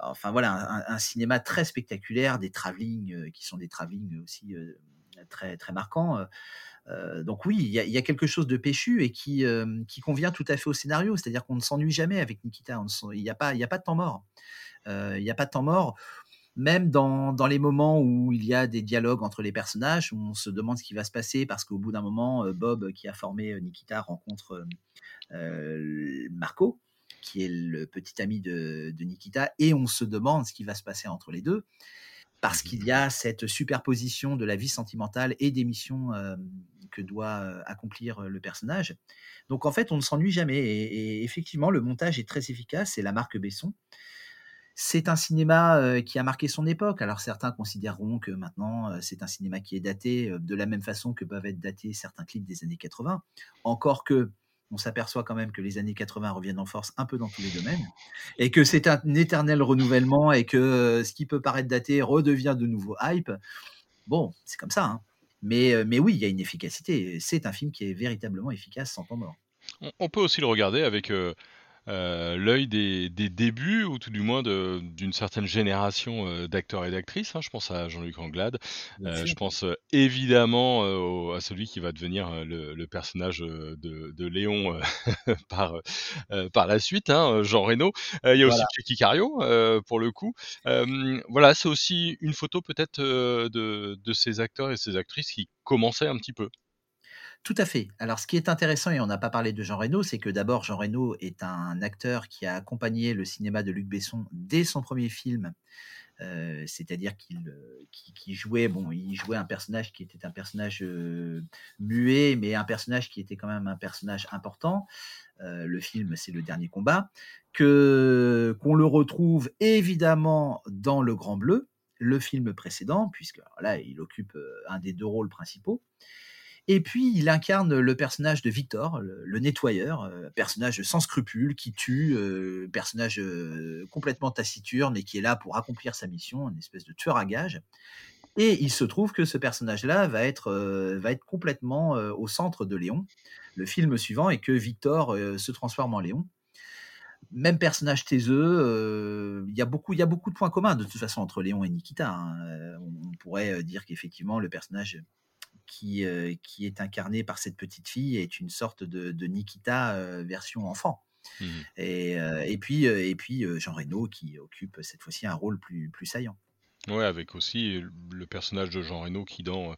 enfin 0.01 0.33
voilà, 0.33 0.85
un 0.89 0.99
cinéma 0.99 1.39
très 1.39 1.65
spectaculaire, 1.65 2.41
des 2.41 2.51
travelling, 2.51 3.31
qui 3.31 3.47
sont 3.47 3.59
des 3.59 3.69
travelling 3.69 4.21
aussi, 4.23 4.57
très 5.29 5.57
très 5.57 5.73
marquants, 5.73 6.19
donc 7.23 7.47
oui, 7.47 7.57
il 7.61 7.69
y 7.69 7.79
a 7.79 7.85
il 7.85 7.91
y 7.91 7.99
a 7.99 8.03
quelque 8.03 8.27
chose 8.27 8.47
de 8.47 8.57
péchu 8.57 9.03
et 9.05 9.11
qui, 9.13 9.45
convient 10.03 10.31
tout 10.33 10.45
à 10.49 10.57
fait 10.57 10.69
au 10.69 10.73
scénario. 10.73 11.17
C'est-à-dire 11.17 11.45
qu'on 11.47 11.55
ne 11.57 11.61
s'ennuie 11.61 11.91
jamais 11.93 12.21
avec 12.21 12.43
Nikita, 12.45 12.85
il 13.13 13.21
y 13.21 13.31
a 13.31 13.35
pas 13.35 13.55
il 13.55 13.61
y 13.61 13.65
a 13.65 13.69
pas 13.69 13.79
de 13.79 13.85
temps 13.85 13.95
mort. 13.95 14.25
Il 14.87 15.23
y 15.23 15.31
a 15.31 15.35
pas 15.35 15.47
de 15.47 15.51
temps 15.51 15.63
mort. 15.63 15.97
Même 16.57 16.91
dans 16.91 17.33
dans 17.33 17.47
les 17.47 17.59
moments 17.59 18.01
où 18.01 18.33
il 18.33 18.45
y 18.45 18.55
a 18.55 18.67
des 18.67 18.83
dialogues 18.83 19.23
entre 19.23 19.43
les 19.43 19.53
personnages, 19.53 20.13
où 20.13 20.19
on 20.19 20.35
se 20.35 20.51
demande 20.51 20.79
ce 20.79 20.85
qui 20.85 20.95
va 20.95 21.05
se 21.05 21.11
passer 21.13 21.47
parce 21.47 21.65
qu'au 21.65 21.79
bout 21.79 21.93
d'un 21.93 22.03
moment, 22.03 22.47
Bob, 22.53 22.93
qui 22.93 23.09
a 23.09 23.15
formé, 23.15 23.61
Nikita 23.61 24.03
rencontre, 24.03 24.67
Marco, 26.31 26.81
qui 27.23 27.45
est 27.45 27.49
le 27.49 27.87
petit 27.87 28.21
ami 28.21 28.41
de 28.41 28.93
de 28.97 29.05
Nikita 29.05 29.53
et 29.59 29.75
on 29.75 29.87
se 29.87 30.05
demande 30.05 30.47
ce 30.47 30.53
qui 30.53 30.65
va 30.65 30.75
se 30.75 30.83
passer 30.83 31.09
entre 31.09 31.33
les 31.33 31.43
2 31.43 31.65
Mmh 32.45 32.51
parce 32.53 32.63
mh. 32.63 32.63
qu'il 32.63 32.85
y 32.85 32.91
a 32.91 33.09
cette 33.09 33.47
superposition 33.47 34.37
de 34.37 34.45
la 34.45 34.57
vie 34.57 34.69
sentimentale 34.69 35.37
et 35.39 35.51
des 35.53 35.65
missions, 35.65 36.13
que 36.93 37.03
doit, 37.03 37.41
heu, 37.43 37.63
accomplir, 37.67 38.21
heu, 38.23 38.29
le 38.29 38.41
personnage. 38.41 38.97
Donc 39.49 39.67
en 39.67 39.73
fait, 39.73 39.91
on 39.91 39.97
ne 39.97 40.01
s'ennuie 40.03 40.31
jamais 40.31 40.59
et 40.59 41.25
effectivement, 41.25 41.71
le 41.71 41.81
montage 41.81 42.19
est 42.21 42.29
très 42.29 42.51
efficace, 42.51 42.93
c'est 42.95 43.03
la 43.03 43.13
marque 43.13 43.39
Besson. 43.39 43.75
C'est 44.75 45.09
un 45.09 45.17
cinéma, 45.17 45.81
heu, 45.81 46.01
qui 46.01 46.19
a 46.19 46.23
marqué 46.23 46.49
son 46.49 46.67
époque. 46.67 47.03
Alors 47.03 47.21
certains 47.21 47.53
considéreront 47.53 48.19
que 48.19 48.31
maintenant, 48.31 49.01
c'est 49.03 49.23
un 49.23 49.27
cinéma 49.27 49.61
qui 49.61 49.77
est 49.77 49.81
daté, 49.81 50.33
de 50.39 50.55
la 50.55 50.67
même 50.67 50.83
façon 50.83 51.13
que 51.13 51.25
peuvent 51.27 51.45
être 51.47 51.61
datés 51.61 51.93
certains 51.93 52.25
clips 52.25 52.47
des 52.47 52.65
années 52.65 52.79
80. 52.79 53.23
Encore 53.65 54.03
qu'on 54.05 54.77
s'aperçoit 54.79 55.25
quand 55.25 55.35
même 55.35 55.53
que 55.53 55.61
les 55.61 55.77
années 55.77 55.93
80 55.93 56.31
reviennent 56.31 56.59
en 56.59 56.65
force 56.65 56.93
un 56.97 57.05
peu 57.05 57.19
dans 57.19 57.29
tous 57.29 57.43
les 57.43 57.51
domaines 57.61 57.87
et 58.39 58.51
que 58.51 58.65
c'est 58.65 58.87
un 58.87 59.01
éternel 59.15 59.63
renouvellement 59.63 60.33
et 60.33 60.47
que, 60.47 61.03
ce 61.05 61.13
qui 61.13 61.27
peut 61.27 61.43
paraître 61.43 61.69
daté 61.69 62.01
redevient 62.01 62.57
de 62.59 62.67
nouveau 62.67 62.97
hype. 63.03 63.31
Bon, 64.07 64.33
c'est 64.47 64.57
comme 64.57 64.71
ça, 64.71 64.85
hein. 64.85 65.01
Mais, 65.43 65.85
mais 65.85 65.99
oui, 65.99 66.15
il 66.15 66.19
y 66.21 66.25
a 66.25 66.29
une 66.29 66.41
efficacité. 66.41 67.19
C'est 67.21 67.47
un 67.47 67.53
film 67.53 67.73
qui 67.73 67.85
est 67.91 67.95
véritablement 67.95 68.51
efficace 68.51 68.93
sans 68.93 69.05
temps 69.05 69.17
mort. 69.17 69.35
On 69.81 69.91
on 69.99 70.09
peut 70.09 70.21
aussi 70.21 70.41
le 70.41 70.47
regarder 70.47 70.83
avec, 70.83 71.11
heu 71.89 72.37
l'œil 72.37 72.69
des 72.69 73.09
des 73.11 73.29
débuts 73.31 73.85
ou 73.85 73.99
tout 73.99 74.11
du 74.11 74.21
moins 74.21 74.43
d'une 74.43 75.13
certaine 75.13 75.47
génération, 75.47 76.47
d'acteurs 76.47 76.85
et 76.85 76.91
d'actrices, 76.91 77.35
hein. 77.37 77.41
Je 77.43 77.49
pense 77.51 77.71
à 77.71 77.89
Jean-Luc 77.89 78.19
Anglade, 78.19 78.59
je 79.05 79.35
pense, 79.35 79.65
évidemment, 79.93 80.83
à 81.35 81.41
celui 81.41 81.67
qui 81.67 81.81
va 81.81 81.93
devenir, 81.93 82.45
le 82.45 82.75
le 82.75 82.87
personnage, 82.87 83.39
de 83.41 83.77
de 84.13 84.27
Léon, 84.27 84.81
par, 85.49 85.75
par 86.53 86.67
la 86.67 86.79
suite, 86.79 87.11
hein, 87.11 87.43
Jean 87.43 87.63
Reno. 87.65 87.93
il 88.25 88.37
y 88.37 88.43
a 88.43 88.47
aussi 88.47 88.67
Cheikh 88.69 88.99
Cario, 88.99 89.39
pour 89.87 90.01
le 90.01 90.11
coup. 90.13 90.33
voilà, 91.29 91.55
c'est 91.55 91.69
aussi 91.69 92.17
une 92.21 92.35
photo 92.35 92.61
peut-être, 92.63 93.01
de 93.03 93.97
de 94.03 94.13
ces 94.13 94.41
acteurs 94.41 94.71
et 94.71 94.77
ces 94.77 94.97
actrices 94.97 95.31
qui 95.33 95.49
commençaient 95.65 96.09
un 96.09 96.17
petit 96.19 96.33
peu. 96.33 96.49
Tout 97.43 97.55
à 97.59 97.65
fait. 97.65 97.89
Alors, 97.99 98.21
ce 98.21 98.29
qui 98.29 98.37
est 98.37 98.49
intéressant, 98.49 98.93
et 98.93 99.01
on 99.01 99.07
n'a 99.07 99.19
pas 99.19 99.31
parlé 99.31 99.53
de 99.53 99.63
Jean 99.65 99.77
Reno, 99.77 100.05
c'est 100.05 100.19
que 100.19 100.31
d'abord, 100.31 100.63
Jean 100.63 100.77
Reno 100.77 101.17
est 101.21 101.43
un 101.43 101.83
acteur 101.83 102.29
qui 102.29 102.47
a 102.47 102.55
accompagné 102.55 103.15
le 103.15 103.25
cinéma 103.25 103.65
de 103.65 103.73
Luc 103.73 103.87
Besson 103.87 104.25
dès 104.31 104.63
son 104.63 104.81
premier 104.81 105.09
film. 105.09 105.53
Euh, 106.21 106.63
c'est-à-dire 106.67 107.17
qu'il 107.17 107.49
euh, 107.49 107.87
jouait, 108.29 108.69
bon, 108.69 108.93
il 108.93 109.17
jouait 109.17 109.37
un 109.37 109.45
personnage 109.45 109.93
qui 109.93 110.05
était 110.05 110.25
un 110.25 110.31
personnage 110.31 110.83
euh, 110.83 111.43
muet, 111.81 112.37
mais 112.37 112.55
un 112.55 112.63
personnage 112.63 113.11
qui 113.11 113.21
était 113.21 113.37
quand 113.37 113.49
même 113.49 113.67
un 113.67 113.77
personnage 113.77 114.29
important. 114.31 114.87
le 115.41 115.81
film, 115.81 116.15
c'est 116.15 116.31
le 116.31 116.43
dernier 116.43 116.69
combat, 116.69 117.11
qu'on 117.57 117.65
le 118.75 118.85
retrouve 118.85 119.51
évidemment 119.59 120.63
dans 120.69 121.03
Le 121.03 121.17
Grand 121.17 121.37
Bleu, 121.37 121.69
le 121.99 122.21
film 122.21 122.55
précédent, 122.55 123.09
puisque 123.13 123.41
là, 123.61 123.81
il 123.81 124.01
occupe 124.01 124.39
un 124.69 124.79
des 124.79 124.93
deux 124.93 125.07
rôles 125.07 125.29
principaux. 125.29 125.83
Et 126.69 126.81
puis, 126.81 127.13
il 127.17 127.29
incarne 127.29 127.77
le 127.77 127.97
personnage 127.97 128.43
de 128.43 128.51
Victor, 128.51 129.01
le, 129.01 129.39
nettoyeur, 129.41 130.03
euh, 130.05 130.31
personnage 130.31 130.83
sans 130.83 131.01
scrupules, 131.01 131.57
qui 131.57 131.73
tue, 131.73 132.15
euh, 132.17 132.69
personnage 132.73 133.19
euh, 133.19 133.87
complètement 133.91 134.31
taciturne 134.31 134.97
et 134.97 135.03
qui 135.03 135.19
est 135.19 135.23
là 135.23 135.35
pour 135.35 135.57
accomplir 135.57 135.97
sa 135.97 136.07
mission, 136.07 136.49
une 136.49 136.59
espèce 136.59 136.85
de 136.85 136.93
tueur 136.93 137.17
à 137.17 137.25
gages. 137.25 137.61
Et 138.37 138.63
il 138.63 138.71
se 138.71 138.85
trouve 138.85 139.13
que 139.13 139.25
ce 139.25 139.39
personnage-là 139.39 140.07
va 140.07 140.23
être, 140.25 140.51
va 140.97 141.13
être 141.13 141.25
complètement 141.27 141.91
au 141.91 142.29
centre 142.29 142.65
de 142.65 142.77
Léon, 142.77 143.07
le 143.57 143.67
film 143.67 143.99
suivant, 143.99 144.31
et 144.31 144.39
que 144.39 144.53
Victor 144.53 145.15
se 145.37 145.53
transforme 145.53 145.93
en 145.93 146.01
Léon 146.01 146.27
même 147.31 147.59
personnage 147.59 148.05
taiseux, 148.05 149.45
il 149.49 149.55
y, 149.55 149.63
a 149.63 149.67
beaucoup, 149.67 149.93
y 149.93 150.03
a 150.03 150.07
beaucoup 150.07 150.31
de 150.31 150.35
points 150.35 150.51
communs 150.51 150.75
de 150.75 150.85
toute 150.85 150.99
façon 150.99 151.21
entre 151.21 151.43
Léon 151.43 151.63
et 151.63 151.69
Nikita. 151.69 152.11
Hein. 152.11 152.79
on, 152.81 153.11
pourrait 153.19 153.63
dire 153.63 153.85
qu'effectivement 153.85 154.41
le 154.41 154.49
personnage 154.49 155.03
qui, 155.67 156.05
euh, 156.05 156.35
qui 156.43 156.67
est 156.67 156.81
incarné 156.81 157.25
par 157.25 157.39
cette 157.39 157.57
petite 157.57 157.89
fille 157.89 158.17
est 158.17 158.41
une 158.41 158.51
sorte 158.51 158.85
de, 158.85 159.27
Nikita 159.27 159.95
euh, 159.95 160.23
version 160.23 160.67
enfant. 160.67 161.03
Mmh. 161.41 161.47
Et, 161.77 162.21
euh, 162.21 162.45
et, 162.47 162.59
puis, 162.59 162.85
et 162.85 163.15
puis 163.15 163.45
Jean 163.59 163.75
Reno 163.75 164.07
qui 164.07 164.39
occupe 164.39 164.79
cette 164.83 165.03
fois-ci 165.03 165.27
un 165.27 165.35
rôle 165.35 165.59
plus, 165.59 165.89
plus 165.91 166.07
saillant. 166.07 166.37
Ouais, 166.89 167.05
avec 167.05 167.37
aussi 167.37 167.81
le 168.11 168.27
personnage 168.27 168.71
de 168.71 168.83
Jean 168.83 169.03
Reno 169.03 169.25
qui, 169.25 169.45
dans 169.45 169.77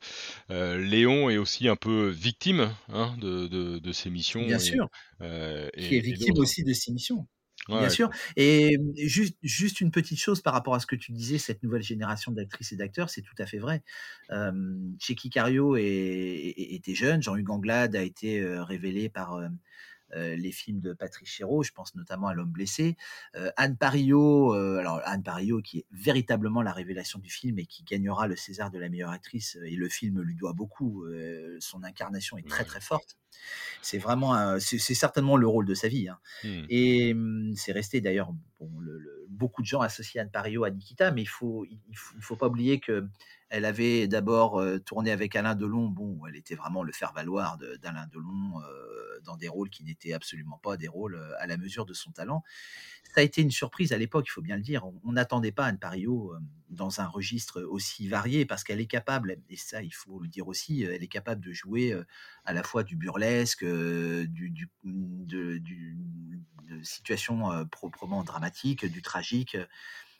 Léon, 0.48 1.28
est 1.28 1.36
aussi 1.36 1.68
un 1.68 1.76
peu 1.76 2.08
victime 2.08 2.74
hein, 2.88 3.14
de, 3.20 3.46
de, 3.46 3.78
de, 3.78 3.92
ses 3.92 4.08
missions. 4.08 4.46
Bien 4.46 4.58
sûr. 4.58 4.88
qui 5.20 5.24
est 5.24 6.00
victime 6.00 6.38
aussi 6.38 6.64
de 6.64 6.72
ses 6.72 6.92
missions. 6.92 7.28
Bien 7.68 7.88
sûr. 7.88 8.11
Et 8.37 8.76
mmh, 8.76 8.92
juste, 8.97 9.37
juste 9.42 9.80
une 9.80 9.90
petite 9.90 10.18
chose 10.18 10.40
par 10.40 10.52
rapport 10.52 10.75
à 10.75 10.80
ce 10.80 10.87
que 10.87 10.97
tu 10.97 11.12
disais, 11.12 11.38
cette 11.38 11.62
nouvelle 11.62 11.83
génération 11.83 12.33
d'actrices 12.33 12.73
et 12.73 12.76
d'acteurs, 12.76 13.11
c'est 13.11 13.23
tout 13.23 13.35
à 13.38 13.47
fait 13.47 13.59
vrai. 13.59 13.83
Euh, 14.30 14.52
Cheikh 14.99 15.30
Cario 15.30 15.76
était 15.76 16.94
jeune, 16.94 17.23
Jean-Hugues 17.23 17.50
Anglade 17.50 17.97
a 17.97 18.02
été 18.02 18.44
révélé 18.44 19.09
par 19.09 19.40
euh, 20.14 20.37
les 20.37 20.52
films 20.52 20.80
de 20.80 20.92
Patrick 20.92 21.26
Chéreau, 21.26 21.62
je 21.62 21.73
pense 21.73 21.94
notamment 21.94 22.28
à 22.28 22.35
L'homme 22.35 22.52
blessé. 22.52 22.97
Anne 23.56 23.76
Parillo, 23.76 24.54
euh, 24.54 24.78
alors 24.78 25.00
Anne 25.04 25.23
Parillo 25.23 25.61
qui 25.61 25.78
est 25.78 25.87
véritablement 25.90 26.62
la 26.62 26.73
révélation 26.73 27.18
du 27.18 27.30
film 27.30 27.59
et 27.59 27.66
qui 27.66 27.83
gagnera 27.85 28.28
le 28.28 28.37
César 28.37 28.71
de 28.71 28.78
la 28.78 28.88
meilleure 28.88 29.11
actrice, 29.11 29.59
et 29.64 29.76
le 29.76 29.88
film 29.88 30.21
lui 30.21 30.37
doit 30.37 30.52
beaucoup, 30.52 31.04
son 31.59 31.83
incarnation 31.83 32.37
est 32.38 32.49
très 32.49 32.64
très 32.64 32.80
forte. 32.80 33.16
C'est 33.82 33.98
vraiment, 33.98 34.58
c'est 34.58 34.78
certainement 34.78 35.36
le 35.36 35.46
rôle 35.46 35.66
de 35.66 35.74
sa 35.74 35.88
vie. 35.88 36.08
Hein. 36.08 36.18
Mmh. 36.42 36.64
Et 36.70 37.12
hum, 37.12 37.52
c'est 37.54 37.72
resté 37.72 38.00
d'ailleurs, 38.00 38.32
bon, 38.60 38.70
beaucoup 39.28 39.62
de 39.62 39.66
gens 39.66 39.80
associent 39.80 40.22
Anne 40.22 40.30
Parillo 40.30 40.64
à 40.64 40.70
Nikita, 40.70 41.10
mais 41.10 41.22
il 41.22 41.28
faut, 41.28 41.66
il 41.66 41.96
faut, 41.96 42.14
il 42.16 42.22
faut 42.22 42.36
pas 42.36 42.46
oublier 42.46 42.80
que 42.80 43.06
elle 43.50 43.66
avait 43.66 44.08
d'abord 44.08 44.60
tourné 44.84 45.12
avec 45.12 45.36
Alain 45.36 45.54
Delon. 45.54 45.88
Bon, 45.88 46.26
elle 46.26 46.34
était 46.34 46.56
vraiment 46.56 46.82
le 46.82 46.92
faire-valoir 46.92 47.58
d'Alain 47.82 48.08
Delon 48.10 48.60
dans 49.22 49.36
des 49.36 49.48
rôles 49.48 49.70
qui 49.70 49.84
n'étaient 49.84 50.12
absolument 50.12 50.58
pas 50.58 50.76
des 50.76 50.88
rôles 50.88 51.20
à 51.38 51.46
la 51.46 51.56
mesure 51.56 51.86
de 51.86 51.94
son 51.94 52.10
talent. 52.10 52.42
Ça 53.14 53.20
a 53.20 53.22
été 53.22 53.42
une 53.42 53.52
surprise 53.52 53.92
à 53.92 53.98
l'époque, 53.98 54.24
il 54.26 54.32
faut 54.32 54.42
bien 54.42 54.56
le 54.56 54.62
dire. 54.62 54.84
On 55.04 55.12
n'attendait 55.12 55.52
pas 55.52 55.66
Anne 55.66 55.78
Parillo 55.78 56.34
dans 56.75 57.00
un 57.00 57.07
registre 57.07 57.62
aussi 57.62 58.09
varié 58.09 58.45
parce 58.45 58.64
qu'elle 58.64 58.81
est 58.81 58.87
capable, 58.87 59.38
et 59.49 59.57
ça 59.57 59.83
il 59.83 59.93
faut 59.95 60.21
le 60.21 60.28
dire 60.28 60.49
aussi, 60.49 60.83
elle 60.83 61.02
est 61.02 61.09
capable 61.09 61.45
de 61.45 61.52
jouer 61.52 61.97
à 62.45 62.52
la 62.52 62.62
fois 62.62 62.83
du 62.83 62.97
burlesque, 62.97 63.64
du, 63.64 64.50
du, 64.50 64.71
de, 64.85 65.61
situations 66.83 67.66
proprement 67.71 68.25
dramatiques, 68.25 68.85
du 68.85 69.02
tragique. 69.02 69.57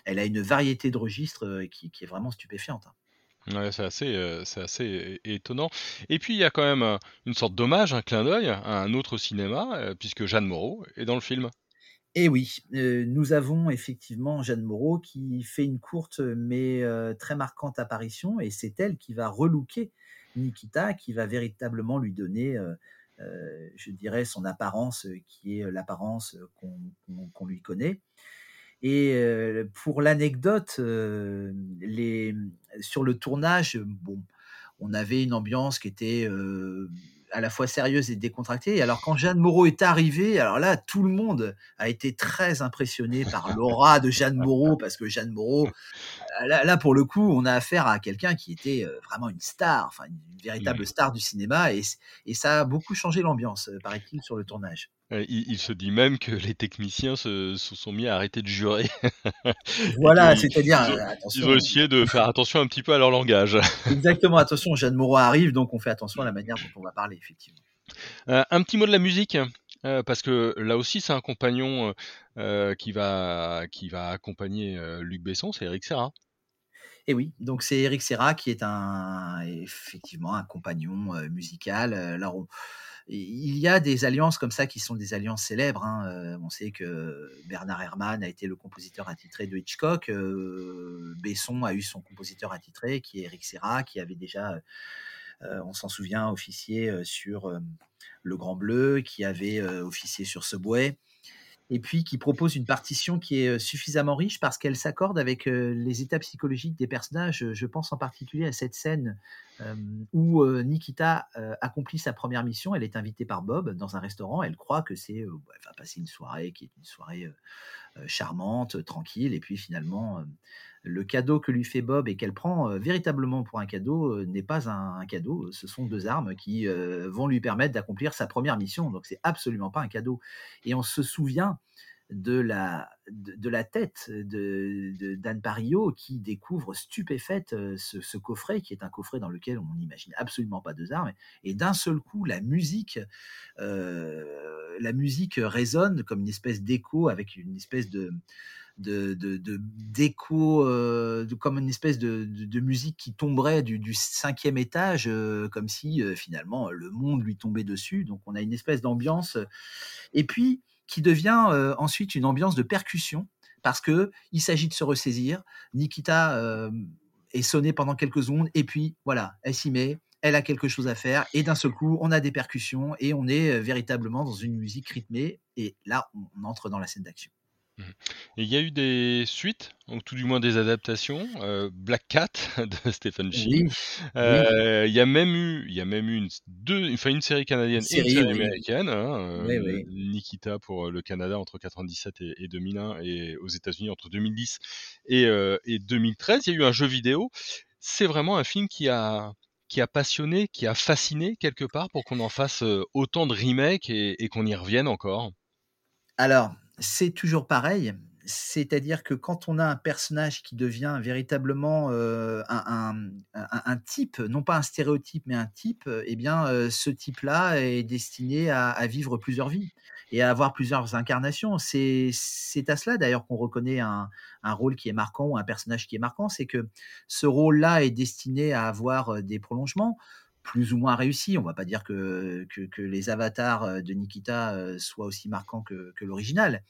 Elle 0.05 0.19
a 0.19 0.25
une 0.25 0.41
variété 0.41 0.91
de 0.91 0.99
registres 0.99 1.65
qui, 1.71 1.91
est 2.01 2.07
vraiment 2.07 2.31
stupéfiante. 2.31 2.87
Hein. 2.87 3.71
C'est 3.73 3.85
assez, 3.85 4.43
c'est 4.45 4.63
assez 4.63 5.21
étonnant 5.25 5.69
et 6.09 6.19
puis 6.19 6.35
il 6.35 6.39
y 6.39 6.45
a 6.45 6.51
quand 6.51 6.63
même, 6.63 6.99
une 7.27 7.35
sorte 7.35 7.55
d'hommage, 7.55 7.93
un 7.93 8.03
clin 8.03 8.25
d'œil 8.25 8.49
à 8.49 8.81
un 8.81 8.95
autre 8.95 9.19
cinéma, 9.19 9.95
puisque 9.99 10.25
Jeanne 10.25 10.47
Moreau 10.47 10.85
est 10.97 11.05
dans 11.05 11.15
le 11.15 11.21
film. 11.21 11.51
Et 12.17 12.29
oui, 12.29 12.59
nous 12.71 13.33
avons 13.33 13.71
effectivement 13.71 14.43
Jeanne 14.43 14.63
Moreau 14.63 15.01
qui 15.01 15.43
fait 15.43 15.65
une 15.65 15.81
courte 15.81 16.21
mais 16.21 16.83
très 17.19 17.35
marquante 17.35 17.79
apparition 17.81 18.39
et 18.39 18.51
c'est 18.51 18.79
elle 18.79 18.97
qui 18.97 19.15
va 19.15 19.29
relooker 19.29 19.91
Nikita, 20.37 20.95
qui 20.95 21.13
va 21.13 21.27
véritablement 21.27 21.99
lui 21.99 22.13
donner, 22.13 22.57
je 23.19 23.91
dirais 23.91 24.25
son 24.25 24.45
apparence, 24.45 25.09
qui 25.27 25.59
est 25.59 25.71
l'apparence, 25.73 26.37
qu'on 26.55 27.47
lui 27.47 27.61
connaît. 27.61 28.01
Et 28.83 29.21
pour 29.73 30.01
l'anecdote, 30.01 30.71
sur 30.71 30.83
le 33.03 33.15
tournage, 33.19 33.77
bon, 33.79 34.23
on 34.79 34.95
avait 34.95 35.25
une 35.25 35.33
ambiance 35.33 35.81
qui 35.81 35.89
était 35.89 36.29
à 37.35 37.41
la 37.41 37.51
fois 37.51 37.67
sérieuse 37.67 38.11
et 38.11 38.17
décontractée. 38.17 38.81
Alors 38.81 39.01
quand 39.01 39.17
Jeanne 39.17 39.39
Moreau 39.39 39.67
est 39.67 39.83
arrivée, 39.83 40.39
alors 40.39 40.59
là, 40.59 40.77
tout 40.77 41.03
le 41.03 41.11
monde 41.11 41.57
a 41.79 41.89
été 41.89 42.15
très 42.15 42.63
impressionné 42.63 43.25
par 43.25 43.55
l'aura 43.57 43.99
de 43.99 44.09
Jeanne 44.09 44.37
Moreau, 44.37 44.77
parce 44.77 44.97
que 44.97 45.09
Jeanne 45.09 45.33
Moreau, 45.33 45.69
là, 46.47 46.77
pour 46.77 46.95
le 46.95 47.05
coup, 47.05 47.37
on 47.37 47.45
a 47.45 47.53
affaire 47.53 47.87
à 47.87 47.99
quelqu'un 47.99 48.35
qui 48.37 48.53
était 48.53 48.87
vraiment 49.11 49.29
une 49.29 49.41
star, 49.41 49.87
enfin 49.89 50.05
une, 50.07 50.19
véritable 50.45 50.87
star 50.87 51.11
du 51.11 51.21
cinéma, 51.21 51.73
et, 51.73 51.83
et 52.27 52.35
ça 52.35 52.61
a 52.61 52.65
beaucoup 52.65 52.95
changé 52.95 53.23
l'ambiance, 53.23 53.71
paraît-il, 53.83 54.23
sur 54.23 54.37
le 54.37 54.45
tournage 54.45 54.91
il, 55.11 55.59
se 55.59 55.73
dit 55.73 55.91
même 55.91 56.19
que 56.19 56.33
les 56.33 56.55
techniciens 56.55 57.15
se, 57.15 57.57
sont 57.57 57.93
mis 57.93 58.09
à 58.09 58.17
arrêter 58.17 58.43
de 58.43 58.49
jurer. 58.49 58.89
Voilà, 59.99 60.35
c'est-à-dire, 60.37 60.81
ils 61.35 61.45
ont 61.47 61.55
essayé 61.55 61.89
de 61.89 62.05
faire 62.07 62.29
attention 62.29 62.61
un 62.61 62.67
petit 62.67 62.83
peu 62.83 62.93
à 62.93 62.99
leur 62.99 63.11
langage. 63.11 63.59
Exactement, 63.91 64.39
attention, 64.39 64.75
Jeanne 64.75 64.95
Moreau 64.95 65.17
arrive, 65.17 65.53
donc 65.53 65.75
on 65.75 65.79
fait 65.79 65.91
attention 65.91 66.23
à 66.23 66.25
la 66.25 66.33
manière 66.33 66.57
dont 66.57 66.81
on 66.81 66.83
va 66.83 66.93
parler, 66.93 67.19
effectivement. 67.21 67.61
Euh, 68.29 68.43
un 68.51 68.63
petit 68.63 68.77
mot 68.77 68.87
de 68.87 68.93
la 68.93 68.99
musique, 68.99 69.37
euh, 69.85 70.03
parce 70.03 70.23
que 70.23 70.55
là 70.57 70.77
aussi, 70.77 71.01
c'est 71.01 71.13
un 71.13 71.21
compagnon 71.21 71.95
euh, 72.39 72.75
qui, 72.75 72.93
va, 72.93 73.65
qui 73.71 73.89
va 73.89 74.09
accompagner 74.09 74.79
Luc 75.01 75.23
Besson, 75.23 75.53
c'est 75.53 75.67
Eric 75.67 75.85
Serra. 75.85 76.13
Et 77.07 77.13
oui, 77.13 77.35
donc 77.39 77.63
c'est 77.63 77.81
Eric 77.81 78.01
Serra 78.01 78.33
qui 78.33 78.51
est 78.51 78.63
un, 78.63 79.43
effectivement 79.43 80.35
un 80.35 80.45
compagnon 80.45 81.13
musical. 81.29 81.93
Alors, 81.93 82.37
on, 82.37 82.47
il 83.07 83.59
y 83.59 83.69
a 83.69 83.81
des 83.81 84.07
alliances 84.07 84.39
comme 84.39 84.51
ça 84.51 84.67
qui 84.67 84.81
sont 84.81 84.95
des 84.95 85.13
alliances 85.13 85.45
célèbres. 85.45 85.85
Hein, 85.85 86.07
euh, 86.09 86.39
on 86.43 86.49
sait 86.49 86.71
que 86.71 87.31
Bernard 87.47 87.83
Herrmann 87.83 88.25
a 88.25 88.29
été 88.29 88.47
le 88.47 88.57
compositeur 88.57 89.09
attitré 89.09 89.47
de 89.47 89.59
Hitchcock. 89.59 90.09
Euh, 90.09 91.15
Besson 91.23 91.65
a 91.65 91.75
eu 91.75 91.83
son 91.83 92.01
compositeur 92.01 92.53
attitré, 92.53 93.03
qui 93.03 93.21
est 93.21 93.25
Eric 93.25 93.45
Serra, 93.45 93.83
qui 93.83 94.01
avait 94.01 94.15
déjà, 94.15 94.59
euh, 95.43 95.61
on 95.67 95.75
s'en 95.75 95.89
souvient, 95.89 96.31
officié 96.31 97.05
sur 97.05 97.61
Le 98.23 98.37
Grand 98.37 98.57
Bleu, 98.57 99.03
qui 99.03 99.25
avait 99.25 99.61
officié 99.61 100.25
sur 100.25 100.45
Subway 100.45 100.97
et 101.71 101.81
puis 101.81 102.05
qui 102.05 102.19
propose 102.19 102.57
une 102.57 102.67
partition 102.67 103.19
qui 103.19 103.41
est 103.41 103.59
suffisamment 103.59 104.17
riche 104.17 104.39
parce 104.39 104.59
qu'elle 104.59 104.77
s'accorde 104.77 105.19
avec 105.19 105.47
les 105.47 106.03
états 106.03 106.19
psychologiques 106.19 106.77
des 106.77 106.87
personnages. 106.87 107.53
Je 107.53 107.67
pense 107.67 107.93
en 107.93 107.97
particulier 107.97 108.47
à 108.47 108.53
cette 108.53 108.75
scène 108.75 109.19
où 110.13 110.45
Nikita 110.45 111.29
accomplit 111.63 111.99
sa 111.99 112.13
première 112.13 112.45
mission. 112.45 112.75
Elle 112.75 112.83
est 112.83 112.97
invitée 112.97 113.25
par 113.25 113.43
Bob 113.43 113.71
dans 113.71 113.97
un 113.97 114.01
restaurant. 114.01 114.43
Elle 114.43 114.57
croit 114.57 114.83
que 114.83 114.95
c'est, 114.95 115.25
bah, 115.25 115.55
va 115.65 115.73
passer 115.73 116.01
une 116.01 116.07
soirée 116.07 116.53
qui 116.53 116.65
est 116.65 116.77
une 116.77 116.85
soirée 116.85 117.33
charmante, 118.07 118.85
tranquille, 118.85 119.33
et 119.33 119.41
puis 119.41 119.57
finalement 119.57 120.23
le 120.85 121.03
cadeau 121.03 121.41
que 121.41 121.51
lui 121.51 121.65
fait 121.65 121.83
Bob 121.83 122.09
et 122.09 122.17
qu'elle 122.17 122.35
prend 122.35 122.71
euh, 122.71 122.79
véritablement 122.79 123.43
pour 123.43 123.59
un 123.59 123.67
cadeau 123.67 124.13
euh, 124.13 124.27
n'est 124.27 124.43
pas 124.43 124.69
un, 124.69 125.05
cadeau. 125.07 125.51
Ce 125.51 125.67
sont 125.67 125.87
deux 125.87 126.07
armes 126.07 126.37
qui 126.37 126.69
euh, 126.69 127.09
vont 127.11 127.27
lui 127.27 127.41
permettre 127.41 127.75
d'accomplir 127.75 128.13
sa 128.13 128.27
première 128.27 128.59
mission. 128.59 128.91
Donc 128.91 129.07
c'est 129.07 129.19
absolument 129.23 129.71
pas 129.71 129.81
un 129.81 129.89
cadeau. 129.89 130.21
Et 130.65 130.75
on 130.75 130.83
se 130.83 131.03
souvient 131.03 131.59
de 132.11 132.39
la, 132.39 132.91
de, 133.11 133.49
la 133.49 133.65
tête 133.65 134.11
de, 134.11 134.95
d'Anne 135.17 135.41
Parillo 135.41 135.93
qui 135.93 136.19
découvre 136.21 136.75
stupéfaite 136.75 137.55
euh, 137.55 137.77
ce, 137.79 138.19
coffret 138.19 138.61
qui 138.61 138.75
est 138.75 138.83
un 138.85 138.89
coffret 138.89 139.21
dans 139.21 139.29
lequel 139.29 139.59
on 139.59 139.75
n'imagine 139.77 140.13
absolument 140.17 140.61
pas 140.61 140.75
deux 140.75 140.93
armes. 140.93 141.13
Et 141.45 141.55
d'un 141.55 141.73
seul 141.73 142.01
coup, 142.01 142.25
la 142.25 142.41
musique, 142.41 142.99
euh, 143.59 144.77
la 144.81 144.93
musique 144.93 145.41
résonne 145.43 146.03
comme 146.05 146.21
une 146.21 146.29
espèce 146.29 146.63
d'écho 146.63 147.09
avec 147.09 147.37
une 147.37 147.57
espèce 147.57 147.89
de 147.89 148.13
de, 148.79 149.15
de, 149.15 149.37
de- 149.37 149.61
d'écho, 149.61 150.67
euh, 150.67 151.25
de- 151.25 151.35
comme 151.35 151.59
une 151.59 151.69
espèce 151.69 151.99
de, 151.99 152.61
musique 152.61 152.97
qui 152.97 153.13
tomberait 153.13 153.63
du, 153.63 153.95
cinquième 153.95 154.59
étage, 154.59 155.05
euh, 155.07 155.49
comme 155.49 155.69
si 155.69 156.03
euh, 156.03 156.15
finalement 156.15 156.71
le 156.71 156.91
monde 156.91 157.23
lui 157.23 157.37
tombait 157.37 157.65
dessus. 157.65 158.05
Donc 158.05 158.21
on 158.27 158.35
a 158.35 158.41
une 158.41 158.53
espèce 158.53 158.81
d'ambiance, 158.81 159.39
et 160.13 160.25
puis 160.25 160.63
qui 160.87 161.03
devient 161.03 161.75
ensuite 161.79 162.15
une 162.15 162.27
ambiance 162.27 162.55
de 162.55 162.63
percussion, 162.63 163.27
parce 163.63 163.81
que 163.81 164.11
il 164.33 164.41
s'agit 164.41 164.69
de 164.69 164.75
se 164.75 164.85
ressaisir. 164.85 165.43
Nikita 165.73 166.71
est 167.33 167.43
sonnée 167.43 167.73
pendant 167.73 167.95
quelques 167.95 168.23
secondes, 168.25 168.49
et 168.55 168.65
puis 168.65 168.95
voilà, 169.05 169.37
elle 169.43 169.55
s'y 169.55 169.71
met. 169.71 169.99
Elle 170.21 170.35
a 170.37 170.43
quelque 170.43 170.69
chose 170.69 170.89
à 170.89 170.95
faire, 170.95 171.27
et 171.35 171.43
d'un 171.43 171.55
seul 171.55 171.73
coup, 171.73 171.99
on 172.01 172.11
a 172.11 172.21
des 172.21 172.33
percussions, 172.33 172.95
et 172.99 173.13
on 173.13 173.27
est 173.27 173.61
véritablement 173.61 174.25
dans 174.25 174.33
une 174.33 174.57
musique 174.57 174.89
rythmée, 174.89 175.39
et 175.57 175.77
là, 175.85 176.09
on 176.15 176.45
entre 176.45 176.71
dans 176.71 176.79
la 176.79 176.87
scène 176.87 177.03
d'action. 177.03 177.31
Et 178.37 178.43
il 178.45 178.49
y 178.49 178.57
a 178.57 178.61
eu 178.61 178.71
des 178.71 179.25
suites, 179.27 179.71
ou 179.89 180.01
tout 180.01 180.15
du 180.15 180.25
moins 180.25 180.39
des 180.41 180.57
adaptations. 180.57 181.27
euh, 181.43 181.71
Black 181.73 182.03
Cat 182.09 182.29
de 182.85 182.91
Stephen. 182.91 183.31
Oui, 183.35 183.65
oui. 183.65 183.71
Euh, 184.17 184.87
Il 184.87 184.93
y 184.93 185.01
a 185.01 185.07
même 185.07 185.35
eu, 185.35 185.65
il 185.69 185.75
y 185.75 185.81
a 185.81 185.85
même 185.85 186.09
eu 186.09 186.17
une, 186.17 186.29
deux, 186.47 186.93
enfin 186.93 187.11
une 187.11 187.21
série 187.21 187.45
canadienne 187.45 187.83
Une 187.91 187.97
et 187.99 188.01
une 188.01 188.09
série, 188.09 188.25
oui. 188.25 188.31
américaine. 188.45 188.89
hein, 188.89 189.19
euh. 189.47 189.83
Nikita 189.89 190.59
pour 190.61 190.91
le 190.91 191.03
Canada 191.03 191.39
entre 191.39 191.59
97 191.59 192.21
et, 192.21 192.35
et 192.39 192.49
2001 192.49 193.01
et 193.03 193.37
aux 193.39 193.49
États-Unis 193.49 193.91
entre 193.91 194.09
2010 194.09 194.59
et, 195.09 195.25
et 195.65 195.79
2013. 195.81 196.47
Il 196.47 196.51
y 196.53 196.57
a 196.57 196.59
eu 196.61 196.65
un 196.65 196.73
jeu 196.73 196.87
vidéo. 196.87 197.31
C'est 197.81 198.07
vraiment 198.07 198.37
un 198.39 198.45
film 198.45 198.69
qui 198.69 198.89
a 198.89 199.33
qui 199.69 199.81
a 199.81 199.87
passionné, 199.89 200.47
qui 200.53 200.67
a 200.69 200.75
fasciné 200.75 201.37
quelque 201.37 201.65
part 201.65 201.89
pour 201.91 202.05
qu'on 202.05 202.21
en 202.21 202.29
fasse 202.29 202.63
autant 202.93 203.27
de 203.27 203.35
remakes 203.35 203.91
et, 203.91 204.23
et 204.23 204.29
qu'on 204.29 204.47
y 204.47 204.55
revienne 204.55 204.87
encore. 204.87 205.33
Alors, 206.17 206.53
c'est 206.79 207.11
toujours 207.11 207.47
pareil. 207.47 207.95
C'est-à-dire 208.27 209.03
que 209.03 209.13
quand 209.13 209.49
on 209.49 209.59
a 209.59 209.67
un 209.67 209.77
personnage 209.77 210.43
qui 210.43 210.57
devient 210.57 210.99
véritablement 211.03 211.91
euh, 211.91 212.43
un, 212.49 213.77
type, 213.85 214.19
non 214.19 214.43
pas 214.43 214.57
un 214.57 214.63
stéréotype, 214.63 215.25
mais 215.27 215.35
un 215.35 215.47
type, 215.47 215.85
euh, 215.87 216.03
eh 216.07 216.17
bien, 216.17 216.47
euh, 216.47 216.71
ce 216.71 216.89
type-là 216.89 217.61
est 217.61 217.83
destiné 217.83 218.51
à, 218.51 218.87
vivre 218.87 219.19
plusieurs 219.19 219.51
vies 219.51 219.73
et 220.11 220.23
à 220.23 220.31
avoir 220.31 220.55
plusieurs 220.55 220.95
incarnations. 220.95 221.59
C'est 221.59 222.13
à 222.69 222.77
cela 222.77 222.97
d'ailleurs 222.97 223.27
qu'on 223.27 223.37
reconnaît 223.37 223.81
un, 223.81 224.09
un 224.43 224.53
rôle 224.55 224.75
qui 224.75 224.89
est 224.89 224.95
marquant 224.95 225.27
ou 225.27 225.37
un 225.37 225.45
personnage 225.45 225.87
qui 225.87 225.97
est 225.97 226.01
marquant, 226.01 226.31
c'est 226.31 226.47
que 226.47 226.67
ce 227.09 227.27
rôle-là 227.27 227.85
est 227.85 227.91
destiné 227.91 228.55
à 228.55 228.69
avoir 228.69 229.23
des 229.23 229.39
prolongements 229.39 229.99
plus 230.45 230.73
ou 230.73 230.79
moins 230.79 230.95
réussis. 230.95 231.37
On 231.37 231.43
va 231.43 231.55
pas 231.55 231.65
dire 231.65 231.83
que, 231.83 232.47
les 232.79 233.11
avatars 233.11 233.65
euh, 233.65 233.81
de 233.81 233.93
Nikita 233.93 234.55
euh, 234.55 234.79
soient 234.79 235.07
aussi 235.07 235.29
marquants 235.29 235.63
que, 235.63 235.93
l'original, 236.03 236.63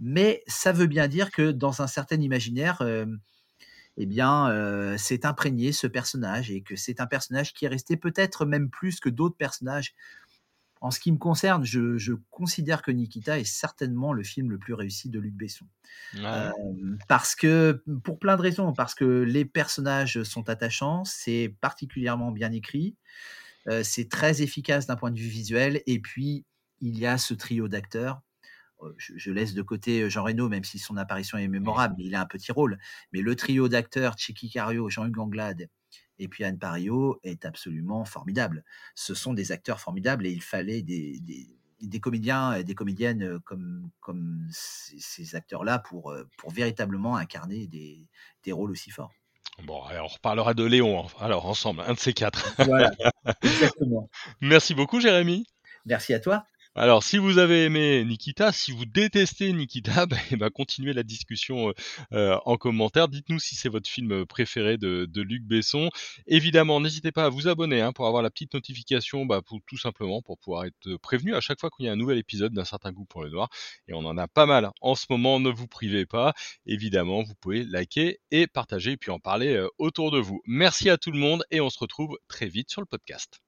mais 0.00 0.42
ça 0.48 0.72
veut 0.72 0.86
bien 0.86 1.06
dire 1.06 1.30
que 1.30 1.52
dans 1.52 1.82
un 1.82 1.86
certain 1.86 2.20
imaginaire, 2.20 2.80
euh, 2.80 3.06
eh 3.96 4.06
bien, 4.06 4.96
c'est 4.96 5.26
imprégné 5.26 5.72
ce 5.72 5.86
personnage 5.86 6.50
et 6.50 6.62
que 6.62 6.74
c'est 6.74 7.00
un 7.00 7.06
personnage 7.06 7.52
qui 7.52 7.66
est 7.66 7.68
resté 7.68 7.98
peut-être 7.98 8.46
même 8.46 8.70
plus 8.70 8.98
que 8.98 9.10
d'autres 9.10 9.36
personnages. 9.36 9.94
En 10.82 10.90
ce 10.90 10.98
qui 10.98 11.12
me 11.12 11.18
concerne, 11.18 11.64
je, 11.64 11.98
je 11.98 12.14
considère 12.30 12.80
que 12.80 12.90
Nikita 12.90 13.38
est 13.38 13.44
certainement 13.44 14.14
le 14.14 14.22
film 14.22 14.50
le 14.50 14.58
plus 14.58 14.72
réussi 14.72 15.10
de 15.10 15.20
Luc 15.20 15.34
Besson. 15.34 15.66
Euh, 16.16 16.50
parce 17.06 17.34
que, 17.34 17.82
pour 18.02 18.18
plein 18.18 18.36
de 18.36 18.42
raisons, 18.42 18.72
parce 18.72 18.94
que 18.94 19.04
les 19.04 19.44
personnages 19.44 20.22
sont 20.22 20.48
attachants, 20.48 21.04
c'est 21.04 21.54
particulièrement 21.60 22.32
bien 22.32 22.50
écrit, 22.50 22.96
euh, 23.68 23.82
c'est 23.82 24.08
très 24.08 24.40
efficace 24.40 24.86
d'un 24.86 24.96
point 24.96 25.10
de 25.10 25.18
vue 25.18 25.28
visuel, 25.28 25.82
et 25.86 26.00
puis 26.00 26.46
il 26.80 26.98
y 26.98 27.04
a 27.04 27.18
ce 27.18 27.34
trio 27.34 27.68
d'acteurs. 27.68 28.22
Euh, 28.82 28.94
Je, 28.96 29.12
je 29.16 29.30
laisse 29.32 29.52
de 29.52 29.62
côté 29.62 30.08
Jean 30.08 30.24
Reno, 30.24 30.48
même 30.48 30.64
si 30.64 30.78
son 30.78 30.96
apparition 30.96 31.36
est 31.36 31.48
mémorable, 31.48 31.96
mais 31.98 32.04
il 32.06 32.14
a 32.14 32.22
un 32.22 32.26
petit 32.26 32.52
rôle. 32.52 32.78
Mais 33.12 33.20
le 33.20 33.36
trio 33.36 33.68
d'acteurs, 33.68 34.16
Chicky 34.16 34.48
Cario, 34.48 34.88
Jean-Hugues 34.88 35.18
Anglade 35.18 35.68
et 36.20 36.28
puis 36.28 36.44
Anne 36.44 36.58
Parillo, 36.58 37.18
est 37.24 37.44
absolument 37.44 38.04
formidable. 38.04 38.62
Ce 38.94 39.14
sont 39.14 39.32
des 39.34 39.52
acteurs 39.52 39.80
formidables 39.80 40.26
et 40.26 40.30
il 40.30 40.42
fallait 40.42 40.82
des, 40.82 41.18
des, 41.20 41.48
des 41.80 42.00
comédiens 42.00 42.52
et 42.52 42.62
des 42.62 42.74
comédiennes 42.74 43.22
euh, 43.22 43.38
comme, 43.40 43.90
comme 44.00 44.46
ces, 44.52 45.00
ces 45.00 45.34
acteurs-là 45.34 45.78
pour, 45.78 46.12
euh, 46.12 46.28
pour 46.36 46.50
véritablement 46.50 47.16
incarner 47.16 47.66
des, 47.66 48.06
des 48.44 48.52
rôles 48.52 48.70
aussi 48.70 48.90
forts. 48.90 49.12
Bon, 49.64 49.82
allez, 49.84 50.00
on 50.00 50.06
reparlera 50.06 50.54
de 50.54 50.64
Léon, 50.64 51.06
alors 51.18 51.46
ensemble, 51.46 51.82
un 51.86 51.94
de 51.94 51.98
ces 51.98 52.12
quatre. 52.12 52.54
Voilà, 52.64 52.92
exactement. 53.42 54.08
Merci 54.40 54.74
beaucoup, 54.74 55.00
Jérémy. 55.00 55.46
Merci 55.86 56.14
à 56.14 56.20
toi. 56.20 56.44
Alors, 56.82 57.02
si 57.02 57.18
vous 57.18 57.36
avez 57.36 57.66
aimé 57.66 58.02
Nikita, 58.06 58.52
si 58.52 58.72
vous 58.72 58.86
détestez 58.86 59.52
Nikita, 59.52 60.06
eh 60.30 60.36
ben, 60.36 60.48
continuez 60.48 60.94
la 60.94 61.02
discussion 61.02 61.68
euh, 61.68 61.72
euh, 62.14 62.38
en 62.46 62.56
commentaire. 62.56 63.06
Dites-nous 63.06 63.38
si 63.38 63.54
c'est 63.54 63.68
votre 63.68 63.86
film 63.86 64.24
préféré 64.24 64.78
de, 64.78 65.06
Luc 65.14 65.42
Besson. 65.42 65.90
Évidemment, 66.26 66.80
n'hésitez 66.80 67.12
pas 67.12 67.26
à 67.26 67.28
vous 67.28 67.48
abonner 67.48 67.82
hein, 67.82 67.92
pour 67.92 68.06
avoir 68.06 68.22
la 68.22 68.30
petite 68.30 68.54
notification, 68.54 69.26
bah, 69.26 69.42
pour, 69.42 69.58
tout 69.66 69.76
simplement 69.76 70.22
pour 70.22 70.38
pouvoir 70.38 70.64
être 70.64 70.96
prévenu 71.02 71.34
à 71.34 71.42
chaque 71.42 71.60
fois 71.60 71.68
qu'il 71.68 71.84
y 71.84 71.88
a 71.90 71.92
un 71.92 71.96
nouvel 71.96 72.16
épisode 72.16 72.54
d'un 72.54 72.64
certain 72.64 72.92
goût 72.92 73.04
pour 73.04 73.24
le 73.24 73.28
noir. 73.28 73.50
Et 73.86 73.92
on 73.92 74.06
en 74.06 74.16
a 74.16 74.26
pas 74.26 74.46
mal 74.46 74.70
en 74.80 74.94
ce 74.94 75.04
moment, 75.10 75.38
ne 75.38 75.50
vous 75.50 75.68
privez 75.68 76.06
pas. 76.06 76.32
Évidemment, 76.64 77.22
vous 77.24 77.34
pouvez 77.42 77.62
liker 77.62 78.20
et 78.30 78.46
partager, 78.46 78.92
et 78.92 78.96
puis 78.96 79.10
en 79.10 79.18
parler 79.18 79.52
euh, 79.52 79.68
autour 79.76 80.10
de 80.10 80.18
vous. 80.18 80.40
Merci 80.46 80.88
à 80.88 80.96
tout 80.96 81.10
le 81.10 81.18
monde 81.18 81.44
et 81.50 81.60
on 81.60 81.68
se 81.68 81.78
retrouve 81.78 82.16
très 82.26 82.46
vite 82.46 82.70
sur 82.70 82.80
le 82.80 82.86
podcast. 82.86 83.38